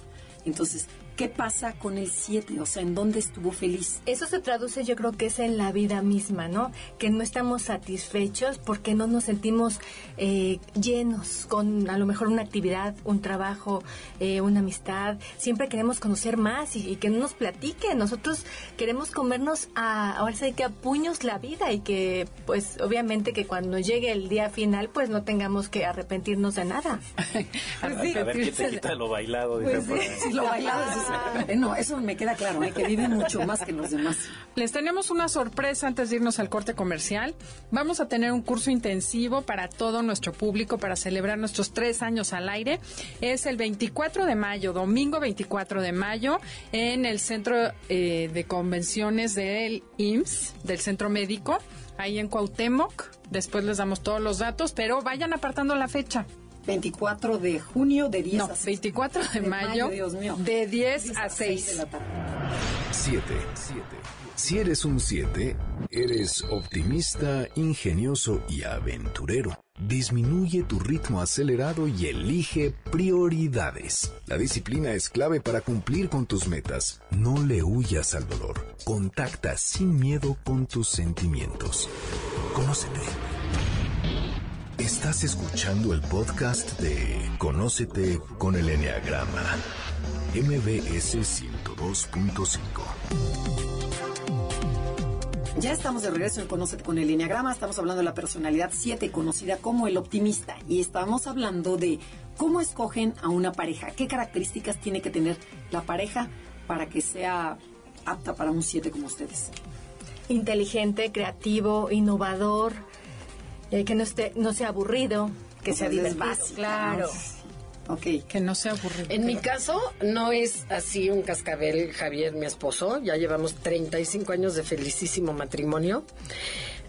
Entonces, 0.45 0.85
¿qué 1.17 1.27
pasa 1.27 1.73
con 1.73 1.97
el 1.97 2.09
7? 2.09 2.61
O 2.61 2.65
sea, 2.65 2.83
¿en 2.83 2.95
dónde 2.95 3.19
estuvo 3.19 3.51
feliz? 3.51 4.01
Eso 4.05 4.27
se 4.27 4.39
traduce 4.39 4.85
yo 4.85 4.95
creo 4.95 5.11
que 5.11 5.25
es 5.25 5.39
en 5.39 5.57
la 5.57 5.71
vida 5.71 6.01
misma, 6.01 6.47
¿no? 6.47 6.71
Que 6.99 7.09
no 7.09 7.23
estamos 7.23 7.63
satisfechos 7.63 8.59
porque 8.59 8.93
no 8.93 9.07
nos 9.07 9.25
sentimos 9.25 9.79
eh, 10.17 10.59
llenos 10.79 11.45
con 11.47 11.89
a 11.89 11.97
lo 11.97 12.05
mejor 12.05 12.27
una 12.27 12.43
actividad, 12.43 12.95
un 13.03 13.21
trabajo, 13.21 13.83
eh, 14.19 14.41
una 14.41 14.59
amistad. 14.59 15.17
Siempre 15.37 15.67
queremos 15.67 15.99
conocer 15.99 16.37
más 16.37 16.75
y, 16.75 16.87
y 16.87 16.95
que 16.97 17.09
no 17.09 17.17
nos 17.17 17.33
platiquen. 17.33 17.97
Nosotros 17.97 18.45
queremos 18.77 19.09
comernos 19.09 19.69
a, 19.75 20.17
ahora 20.17 20.35
sí 20.35 20.53
que 20.53 20.63
a 20.63 20.69
puños 20.69 21.23
la 21.23 21.39
vida 21.39 21.71
y 21.71 21.79
que 21.79 22.27
pues 22.45 22.79
obviamente 22.79 23.33
que 23.33 23.47
cuando 23.47 23.79
llegue 23.79 24.11
el 24.11 24.29
día 24.29 24.49
final 24.49 24.89
pues 24.89 25.09
no 25.09 25.23
tengamos 25.23 25.67
que 25.67 25.83
arrepentirnos 25.83 26.55
de 26.55 26.65
nada. 26.65 26.99
a 27.81 27.87
ver 27.87 28.31
quién 28.33 28.53
te 28.53 28.69
quita 28.69 28.93
lo 28.93 29.09
bailado. 29.09 29.59
Pues. 29.59 29.83
Si 30.21 30.31
lo 30.33 30.43
bailado, 30.43 31.06
eh, 31.47 31.55
no, 31.57 31.75
eso 31.75 31.97
me 31.97 32.15
queda 32.15 32.35
claro, 32.35 32.63
¿eh? 32.63 32.71
que 32.71 32.85
vive 32.85 33.07
mucho 33.07 33.45
más 33.45 33.63
que 33.63 33.71
los 33.71 33.91
demás. 33.91 34.17
Les 34.55 34.71
tenemos 34.71 35.09
una 35.09 35.27
sorpresa 35.27 35.87
antes 35.87 36.09
de 36.09 36.17
irnos 36.17 36.39
al 36.39 36.49
corte 36.49 36.73
comercial. 36.73 37.35
Vamos 37.71 37.99
a 37.99 38.07
tener 38.07 38.31
un 38.31 38.41
curso 38.41 38.71
intensivo 38.71 39.41
para 39.41 39.67
todo 39.69 40.01
nuestro 40.01 40.33
público 40.33 40.77
para 40.77 40.95
celebrar 40.95 41.37
nuestros 41.37 41.71
tres 41.71 42.01
años 42.01 42.33
al 42.33 42.49
aire. 42.49 42.79
Es 43.21 43.45
el 43.45 43.57
24 43.57 44.25
de 44.25 44.35
mayo, 44.35 44.73
domingo 44.73 45.19
24 45.19 45.81
de 45.81 45.91
mayo, 45.91 46.39
en 46.71 47.05
el 47.05 47.19
Centro 47.19 47.71
eh, 47.89 48.29
de 48.33 48.43
Convenciones 48.45 49.35
del 49.35 49.83
IMSS, 49.97 50.55
del 50.63 50.79
Centro 50.79 51.09
Médico, 51.09 51.59
ahí 51.97 52.19
en 52.19 52.27
Cuauhtémoc. 52.27 53.05
Después 53.29 53.63
les 53.63 53.77
damos 53.77 54.01
todos 54.01 54.21
los 54.21 54.39
datos, 54.39 54.71
pero 54.71 55.01
vayan 55.01 55.33
apartando 55.33 55.75
la 55.75 55.87
fecha. 55.87 56.25
24 56.67 57.37
de 57.39 57.59
junio 57.59 58.09
de 58.09 58.21
10 58.23 58.37
No, 58.37 58.45
a 58.45 58.55
6. 58.55 58.65
24 58.65 59.23
de, 59.33 59.39
De 59.41 59.47
mayo, 59.47 59.67
mayo, 59.67 59.89
Dios 59.89 60.13
mío. 60.13 60.35
de 60.37 60.67
10 60.67 61.03
10 61.05 61.17
a 61.17 61.29
6. 61.29 61.65
de 61.67 61.75
la 61.75 61.85
tarde. 61.89 62.05
7. 62.91 63.23
Si 64.35 64.59
eres 64.59 64.85
un 64.85 64.99
7, 64.99 65.55
eres 65.89 66.43
optimista, 66.51 67.47
ingenioso 67.55 68.43
y 68.47 68.63
aventurero. 68.63 69.57
Disminuye 69.79 70.63
tu 70.63 70.79
ritmo 70.79 71.21
acelerado 71.21 71.87
y 71.87 72.05
elige 72.07 72.73
prioridades. 72.91 74.11
La 74.27 74.37
disciplina 74.37 74.91
es 74.93 75.09
clave 75.09 75.39
para 75.41 75.61
cumplir 75.61 76.09
con 76.09 76.25
tus 76.27 76.47
metas. 76.47 77.01
No 77.11 77.43
le 77.43 77.63
huyas 77.63 78.13
al 78.15 78.27
dolor. 78.27 78.75
Contacta 78.85 79.57
sin 79.57 79.99
miedo 79.99 80.37
con 80.43 80.65
tus 80.67 80.87
sentimientos. 80.89 81.89
Conócete. 82.53 82.99
Estás 84.79 85.23
escuchando 85.23 85.91
el 85.91 86.01
podcast 86.01 86.79
de 86.79 87.31
Conócete 87.39 88.19
con 88.37 88.55
el 88.55 88.69
Enneagrama. 88.69 89.41
MBS 90.35 91.15
102.5. 91.15 92.59
Ya 95.59 95.73
estamos 95.73 96.03
de 96.03 96.11
regreso 96.11 96.41
en 96.41 96.47
Conócete 96.47 96.83
con 96.83 96.99
el 96.99 97.09
Enneagrama. 97.09 97.51
Estamos 97.51 97.79
hablando 97.79 98.01
de 98.01 98.05
la 98.05 98.13
personalidad 98.13 98.69
7, 98.71 99.09
conocida 99.09 99.57
como 99.57 99.87
el 99.87 99.97
optimista. 99.97 100.55
Y 100.69 100.79
estamos 100.79 101.25
hablando 101.25 101.77
de 101.77 101.99
cómo 102.37 102.61
escogen 102.61 103.15
a 103.23 103.29
una 103.29 103.51
pareja. 103.53 103.91
¿Qué 103.91 104.07
características 104.07 104.79
tiene 104.79 105.01
que 105.01 105.09
tener 105.09 105.37
la 105.71 105.81
pareja 105.81 106.29
para 106.67 106.87
que 106.87 107.01
sea 107.01 107.57
apta 108.05 108.35
para 108.35 108.51
un 108.51 108.61
7 108.61 108.91
como 108.91 109.07
ustedes? 109.07 109.49
inteligente, 110.29 111.11
creativo, 111.11 111.89
innovador, 111.91 112.73
eh, 113.71 113.85
que 113.85 113.95
no 113.95 114.03
esté, 114.03 114.31
no 114.35 114.53
sea 114.53 114.69
aburrido, 114.69 115.29
que 115.63 115.71
O 115.71 115.75
sea 115.75 115.89
divertido. 115.89 116.25
claro. 116.55 117.09
¿no? 117.87 117.93
Ok. 117.93 118.27
Que 118.27 118.39
no 118.41 118.53
sea 118.53 118.73
aburrido. 118.73 119.07
En 119.09 119.25
mi 119.25 119.37
caso, 119.37 119.79
no 120.01 120.31
es 120.31 120.65
así 120.69 121.09
un 121.09 121.21
cascabel, 121.21 121.93
Javier, 121.93 122.33
mi 122.33 122.45
esposo. 122.45 123.01
Ya 123.01 123.15
llevamos 123.15 123.55
35 123.55 124.33
años 124.33 124.55
de 124.55 124.63
felicísimo 124.63 125.33
matrimonio. 125.33 126.03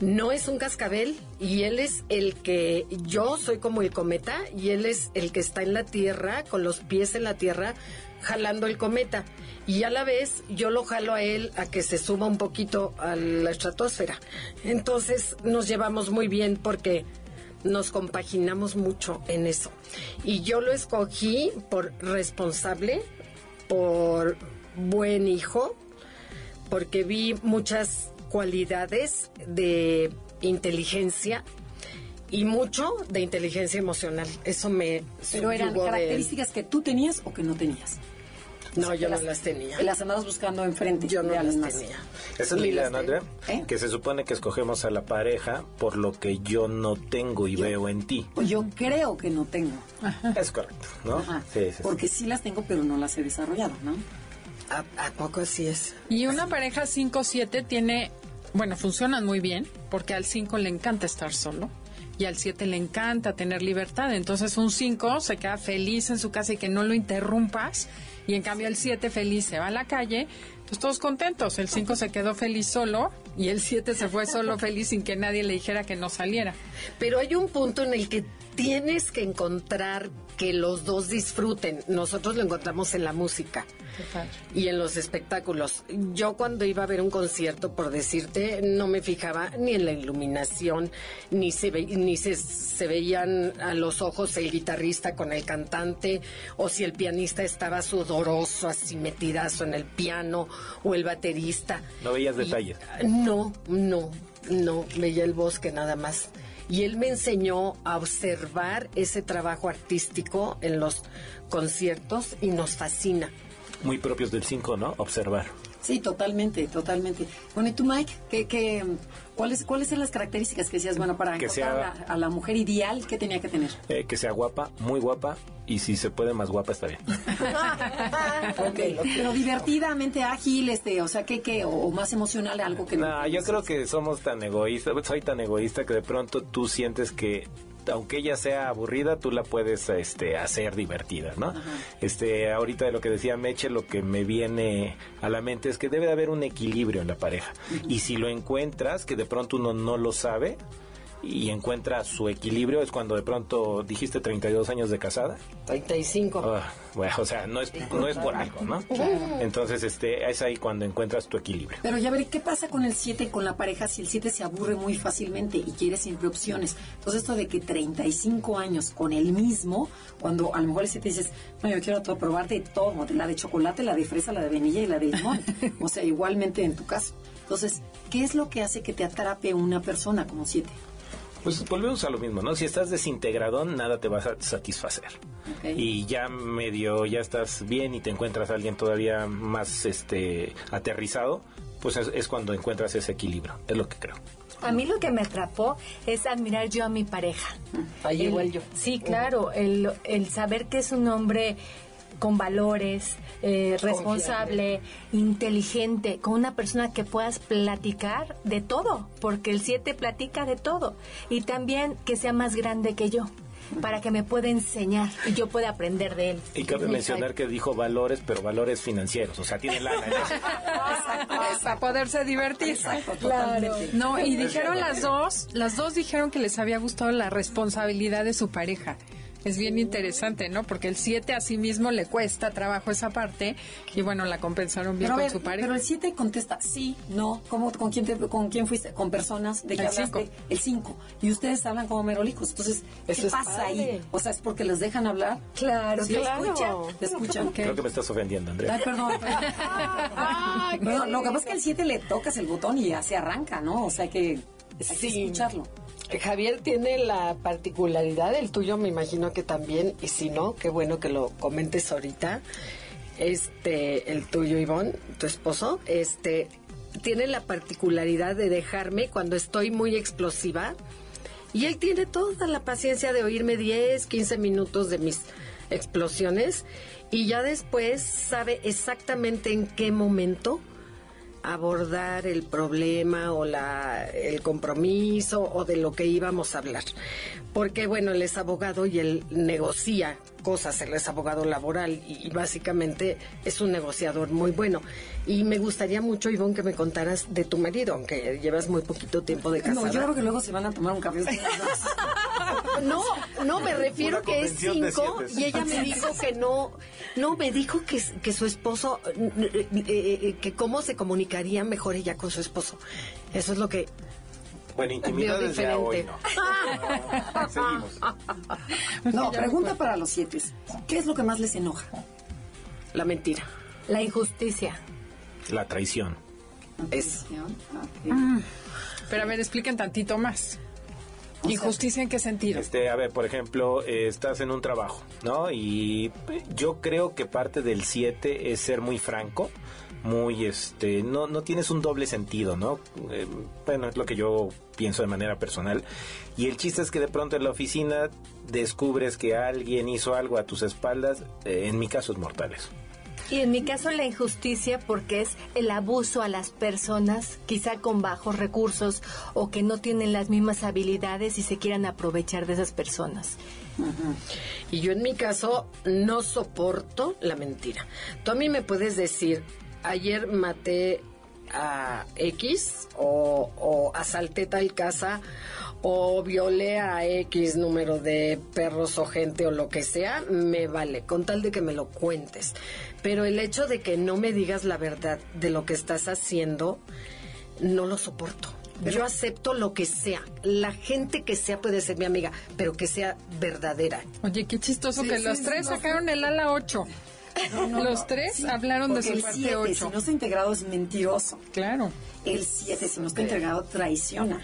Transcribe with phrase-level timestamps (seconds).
[0.00, 4.70] No es un cascabel y él es el que, yo soy como el cometa y
[4.70, 7.74] él es el que está en la tierra, con los pies en la tierra,
[8.22, 9.24] jalando el cometa.
[9.68, 12.94] Y a la vez yo lo jalo a él a que se suba un poquito
[12.96, 14.18] a la estratosfera.
[14.64, 17.04] Entonces nos llevamos muy bien porque
[17.64, 19.70] nos compaginamos mucho en eso.
[20.24, 23.02] Y yo lo escogí por responsable,
[23.68, 24.38] por
[24.74, 25.76] buen hijo,
[26.70, 31.44] porque vi muchas cualidades de inteligencia
[32.31, 34.28] y mucho de inteligencia emocional.
[34.44, 37.98] Eso me Pero eran características que tú tenías o que no tenías.
[38.76, 39.81] No, yo no las- las tenía.
[39.83, 41.09] Las andabas buscando enfrente.
[41.09, 41.74] Yo no las más.
[41.74, 41.96] tenía.
[42.38, 42.98] Esa es la idea, las ¿no.
[42.98, 43.22] Andrea?
[43.48, 43.64] ¿Eh?
[43.66, 47.57] Que se supone que escogemos a la pareja por lo que yo no tengo y
[47.57, 48.26] veo en ti.
[48.35, 49.76] Pues yo creo que no tengo.
[50.37, 51.18] Es correcto, ¿no?
[51.18, 51.42] Ajá.
[51.52, 51.83] Sí, sí, sí.
[51.83, 53.96] Porque sí las tengo, pero no las he desarrollado, ¿no?
[54.70, 55.94] ¿A, a poco así es?
[56.11, 58.11] Y una pareja 5-7 tiene,
[58.52, 61.70] bueno, funcionan muy bien, porque al 5 le encanta estar solo.
[62.20, 64.12] y al 7 le encanta tener libertad.
[64.12, 67.87] Entonces un 5 se queda feliz en su casa y que no lo interrumpas
[68.28, 70.28] y en cambio el 7 feliz se va a la calle,
[70.66, 71.58] pues todos contentos.
[71.58, 75.16] El 5 se quedó feliz solo y el 7 se fue solo feliz sin que
[75.16, 76.52] nadie le dijera que no saliera.
[76.98, 78.24] Pero hay un punto en el que
[78.58, 81.84] tienes que encontrar que los dos disfruten.
[81.86, 83.64] Nosotros lo encontramos en la música
[84.52, 85.84] y en los espectáculos.
[86.12, 89.92] Yo cuando iba a ver un concierto, por decirte, no me fijaba ni en la
[89.92, 90.90] iluminación,
[91.30, 96.20] ni se, ni se, se veían a los ojos el guitarrista con el cantante,
[96.56, 100.48] o si el pianista estaba sudoroso, así metidazo en el piano,
[100.82, 101.80] o el baterista.
[102.02, 102.76] ¿No veías detalles?
[103.04, 104.10] No, no,
[104.50, 106.30] no, veía el bosque nada más
[106.68, 111.02] y él me enseñó a observar ese trabajo artístico en los
[111.48, 113.31] conciertos y nos fascina.
[113.83, 114.94] Muy propios del 5, ¿no?
[114.98, 115.46] Observar.
[115.88, 117.27] Sí, totalmente, totalmente.
[117.55, 118.12] Bueno, ¿y tú, Mike?
[118.29, 118.85] ¿Qué, qué,
[119.35, 123.16] cuáles, ¿Cuáles son las características que decías, bueno, para encontrar a, la mujer ideal, qué
[123.16, 123.70] tenía que tener?
[123.88, 127.01] Eh, que sea guapa, muy guapa, y si se puede más guapa, está bien.
[128.68, 128.98] okay.
[129.03, 131.64] Pero divertidamente ágil, este, o sea, ¿qué, qué?
[131.64, 132.98] O, más emocional, algo que...
[132.98, 137.12] No, yo creo que somos tan egoístas, soy tan egoísta que de pronto tú sientes
[137.12, 137.48] que
[137.92, 141.55] aunque ella sea aburrida, tú la puedes este, hacer divertida, ¿no?
[142.01, 145.79] Este, ahorita de lo que decía Meche, lo que me viene a la mente es
[145.79, 147.53] que debe de haber un equilibrio en la pareja.
[147.88, 150.59] Y si lo encuentras, que de pronto uno no lo sabe,
[151.22, 155.37] y encuentra su equilibrio es cuando de pronto dijiste 32 años de casada.
[155.66, 158.83] 35 ah, bueno o sea no es no es por algo no
[159.40, 161.78] entonces este es ahí cuando encuentras tu equilibrio.
[161.83, 164.44] Pero ya veré qué pasa con el 7 con la pareja si el 7 se
[164.44, 169.33] aburre muy fácilmente y quiere siempre opciones entonces esto de que 35 años con el
[169.33, 169.88] mismo
[170.20, 171.31] cuando a lo mejor el 7 dices
[171.62, 174.48] no yo quiero todo, probar de todo la de chocolate la de fresa la de
[174.48, 175.40] vainilla y la de limón
[175.81, 177.14] o sea igualmente en tu caso.
[177.42, 180.68] Entonces qué es lo que hace que te atrape una persona como 7
[181.48, 182.54] pues volvemos a lo mismo, ¿no?
[182.54, 185.08] Si estás desintegradón, nada te va a satisfacer.
[185.64, 191.40] Y ya medio, ya estás bien y te encuentras a alguien todavía más este aterrizado,
[191.80, 194.16] pues es, cuando encuentras ese equilibrio, es lo que creo.
[194.61, 197.56] A mí lo que me atrapó es admirar yo a mi pareja.
[198.04, 198.61] Ahí igual yo.
[198.74, 201.56] Sí, claro, el, el saber que es un hombre
[202.18, 204.81] con valores, eh, responsable,
[205.12, 210.96] inteligente, con una persona que puedas platicar de todo, porque el 7 platica de todo.
[211.31, 213.26] Y también que sea más grande que yo
[213.81, 216.40] para que me pueda enseñar y yo pueda aprender de él.
[216.54, 220.07] Y cabe mencionar que dijo valores, pero valores financieros, o sea, tiene lana.
[221.62, 222.78] Para poderse divertir.
[223.20, 223.74] claro.
[223.92, 228.33] No, y dijeron las dos, las dos dijeron que les había gustado la responsabilidad de
[228.33, 228.96] su pareja
[229.48, 230.62] es bien interesante, ¿no?
[230.64, 233.56] Porque el 7 a sí mismo le cuesta trabajo esa parte
[233.94, 235.66] y bueno, la compensaron bien con su pareja.
[235.66, 238.92] Pero el 7 contesta sí, no, ¿cómo, con, quién con quién fuiste?
[238.92, 239.66] ¿Con personas?
[239.66, 240.30] ¿De qué el hablaste?
[240.48, 240.96] El 5.
[241.22, 242.50] Y ustedes hablan como merolicos.
[242.50, 244.00] Entonces, ¿qué pasa ahí?
[244.11, 245.38] O sea, ¿es porque les dejan hablar?
[245.54, 246.44] Claro, ¿Sí claro.
[246.44, 246.76] escuchan?
[247.00, 247.48] escuchan?
[247.52, 248.74] Creo que me estás ofendiendo, Andrea.
[248.74, 249.12] Ay, perdón.
[250.80, 251.12] perdón.
[251.12, 253.61] lo que pasa es que al 7 le tocas el botón y ya se arranca,
[253.61, 253.87] ¿no?
[253.87, 254.38] O sea, que,
[254.88, 255.64] hay que escucharlo.
[256.16, 261.00] Javier tiene la particularidad, el tuyo me imagino que también, y si no, qué bueno
[261.00, 262.40] que lo comentes ahorita.
[263.18, 266.48] Este, el tuyo, Ivonne, tu esposo, este,
[267.02, 270.74] tiene la particularidad de dejarme cuando estoy muy explosiva.
[271.52, 275.22] Y él tiene toda la paciencia de oírme 10, 15 minutos de mis
[275.70, 276.64] explosiones.
[277.10, 280.60] Y ya después sabe exactamente en qué momento
[281.52, 286.84] abordar el problema o la, el compromiso o de lo que íbamos a hablar.
[287.52, 293.18] Porque, bueno, él es abogado y él negocia cosas, él es abogado laboral y, básicamente
[293.44, 294.81] es un negociador muy bueno.
[295.27, 299.22] Y me gustaría mucho, Ivonne, que me contaras de tu marido, aunque llevas muy poquito
[299.22, 299.87] tiempo de casada.
[299.87, 301.24] No, yo creo que luego se van a tomar un café.
[302.83, 303.03] no,
[303.44, 306.72] no, me refiero que es cinco y ella me dijo que no,
[307.16, 311.96] no, me dijo que, que su esposo, eh, eh, eh, que cómo se comunicaría mejor
[311.96, 312.79] ella con su esposo.
[313.35, 313.87] Eso es lo que
[314.78, 317.48] bueno, intimidad desde hoy no.
[317.48, 317.98] Seguimos.
[319.12, 320.38] No, pregunta para los siete.
[320.86, 321.88] ¿Qué es lo que más les enoja?
[322.92, 323.42] La mentira.
[323.88, 324.78] La injusticia.
[325.50, 326.16] La traición.
[326.92, 327.26] Es.
[328.04, 328.38] Mm.
[329.10, 330.60] Pero a ver, expliquen tantito más.
[331.48, 332.60] ¿Injusticia en qué sentido?
[332.60, 335.50] Este, a ver, por ejemplo, eh, estás en un trabajo, ¿no?
[335.50, 336.12] Y
[336.54, 339.50] yo creo que parte del 7 es ser muy franco
[340.04, 342.78] muy este no no tienes un doble sentido no
[343.11, 343.26] eh,
[343.66, 345.84] bueno es lo que yo pienso de manera personal
[346.37, 348.08] y el chiste es que de pronto en la oficina
[348.50, 352.68] descubres que alguien hizo algo a tus espaldas eh, en mi caso es mortales
[353.30, 358.00] Y en mi caso la injusticia porque es el abuso a las personas, quizá con
[358.00, 359.02] bajos recursos
[359.34, 363.37] o que no tienen las mismas habilidades y se quieran aprovechar de esas personas.
[364.70, 367.87] Y yo en mi caso no soporto la mentira.
[368.24, 369.42] Tú a mí me puedes decir,
[369.82, 371.00] ayer maté
[371.52, 375.20] a X o, o asalté tal casa
[375.82, 381.02] o violé a X número de perros o gente o lo que sea, me vale,
[381.02, 382.54] con tal de que me lo cuentes.
[383.02, 386.78] Pero el hecho de que no me digas la verdad de lo que estás haciendo,
[387.60, 388.54] no lo soporto.
[388.84, 390.22] Yo acepto lo que sea.
[390.44, 394.02] La gente que sea puede ser mi amiga, pero que sea verdadera.
[394.22, 396.84] Oye, qué chistoso Sí, que sí, los tres no, sacaron el ala 8.
[397.85, 399.74] Los tres hablaron de su el parte 7, 8.
[399.74, 401.38] si no está integrado, es mentiroso.
[401.53, 401.90] Claro.
[402.24, 404.40] El 7, si no está integrado, traiciona.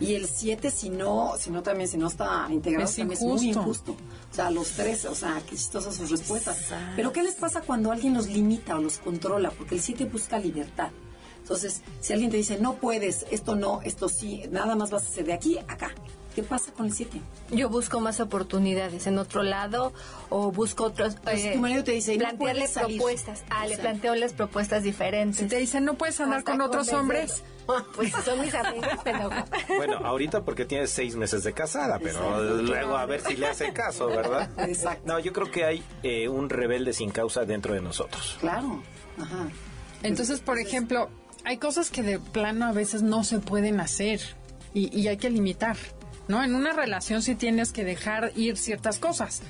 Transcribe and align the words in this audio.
Y 0.00 0.14
el 0.14 0.26
7, 0.26 0.70
si 0.70 0.90
no, 0.90 1.34
si 1.38 1.50
no 1.50 1.62
también, 1.62 1.88
si 1.88 1.96
no 1.96 2.08
está 2.08 2.48
integrado, 2.50 2.88
Es 2.88 2.96
también 2.96 3.18
es 3.18 3.24
muy 3.24 3.48
injusto. 3.48 3.60
injusto. 3.60 3.92
O 4.32 4.34
sea, 4.34 4.50
los 4.50 4.70
tres, 4.70 5.04
o 5.04 5.14
sea, 5.14 5.40
qué 5.48 5.54
chistosas 5.54 5.94
sus 5.94 6.10
respuestas. 6.10 6.58
Pero 6.96 7.12
¿qué 7.12 7.22
les 7.22 7.34
pasa 7.34 7.60
cuando 7.60 7.92
alguien 7.92 8.14
los 8.14 8.26
limita 8.28 8.76
o 8.76 8.82
los 8.82 8.98
controla? 8.98 9.50
Porque 9.50 9.76
el 9.76 9.80
7 9.80 10.06
busca 10.06 10.38
libertad. 10.38 10.90
Entonces, 11.38 11.82
si 12.00 12.12
alguien 12.12 12.30
te 12.30 12.36
dice, 12.36 12.58
no 12.58 12.74
puedes, 12.76 13.26
esto 13.30 13.54
no, 13.54 13.80
esto 13.82 14.08
sí, 14.08 14.42
nada 14.50 14.74
más 14.74 14.90
vas 14.90 15.04
a 15.04 15.08
hacer 15.08 15.24
de 15.26 15.34
aquí 15.34 15.58
a 15.58 15.72
acá. 15.72 15.92
¿Qué 16.34 16.42
pasa 16.42 16.72
con 16.72 16.86
el 16.86 16.94
7? 16.94 17.20
Yo 17.50 17.68
busco 17.68 18.00
más 18.00 18.20
oportunidades 18.20 19.06
en 19.06 19.18
otro 19.18 19.42
lado 19.42 19.92
o 20.30 20.50
busco 20.50 20.84
otros. 20.84 21.16
Pues, 21.22 21.52
tu 21.52 21.58
marido 21.58 21.84
te 21.84 21.92
dice, 21.92 22.16
plantearle 22.16 22.68
propuestas. 22.68 23.44
Ah, 23.50 23.66
le 23.66 23.72
O 23.72 23.76
sea, 23.76 23.84
planteo 23.84 24.14
las 24.14 24.32
propuestas 24.32 24.82
diferentes. 24.82 25.38
Si 25.38 25.46
te 25.46 25.58
dicen, 25.58 25.84
no 25.84 25.94
puedes 25.94 26.18
andar 26.20 26.42
con 26.44 26.60
otros 26.60 26.92
hombres. 26.92 27.42
Pues 27.94 28.12
son 28.24 28.40
mis 28.40 28.52
amigos, 28.54 28.88
pero. 29.04 29.30
Bueno, 29.76 29.98
ahorita 29.98 30.44
porque 30.44 30.64
tienes 30.64 30.90
seis 30.90 31.14
meses 31.14 31.44
de 31.44 31.52
casada, 31.52 32.00
pero 32.00 32.60
luego 32.60 32.96
a 32.96 33.06
ver 33.06 33.20
si 33.20 33.36
le 33.36 33.46
hace 33.46 33.72
caso, 33.72 34.08
¿verdad? 34.08 34.50
Exacto. 34.68 35.02
No, 35.06 35.20
yo 35.20 35.32
creo 35.32 35.48
que 35.48 35.64
hay 35.64 35.84
eh, 36.02 36.28
un 36.28 36.50
rebelde 36.50 36.92
sin 36.92 37.10
causa 37.10 37.44
dentro 37.44 37.72
de 37.72 37.80
nosotros. 37.80 38.36
Claro. 38.40 38.82
Ajá. 39.16 39.48
Entonces, 40.02 40.40
por 40.40 40.58
ejemplo, 40.58 41.08
hay 41.44 41.58
cosas 41.58 41.90
que 41.90 42.02
de 42.02 42.18
plano 42.18 42.66
a 42.66 42.72
veces 42.72 43.02
no 43.02 43.22
se 43.24 43.38
pueden 43.38 43.80
hacer 43.80 44.20
y, 44.74 44.98
y 44.98 45.08
hay 45.08 45.16
que 45.16 45.30
limitar, 45.30 45.76
¿no? 46.28 46.42
En 46.42 46.54
una 46.54 46.72
relación 46.72 47.22
sí 47.22 47.34
tienes 47.34 47.72
que 47.72 47.84
dejar 47.84 48.32
ir 48.36 48.56
ciertas 48.56 48.98
cosas. 48.98 49.42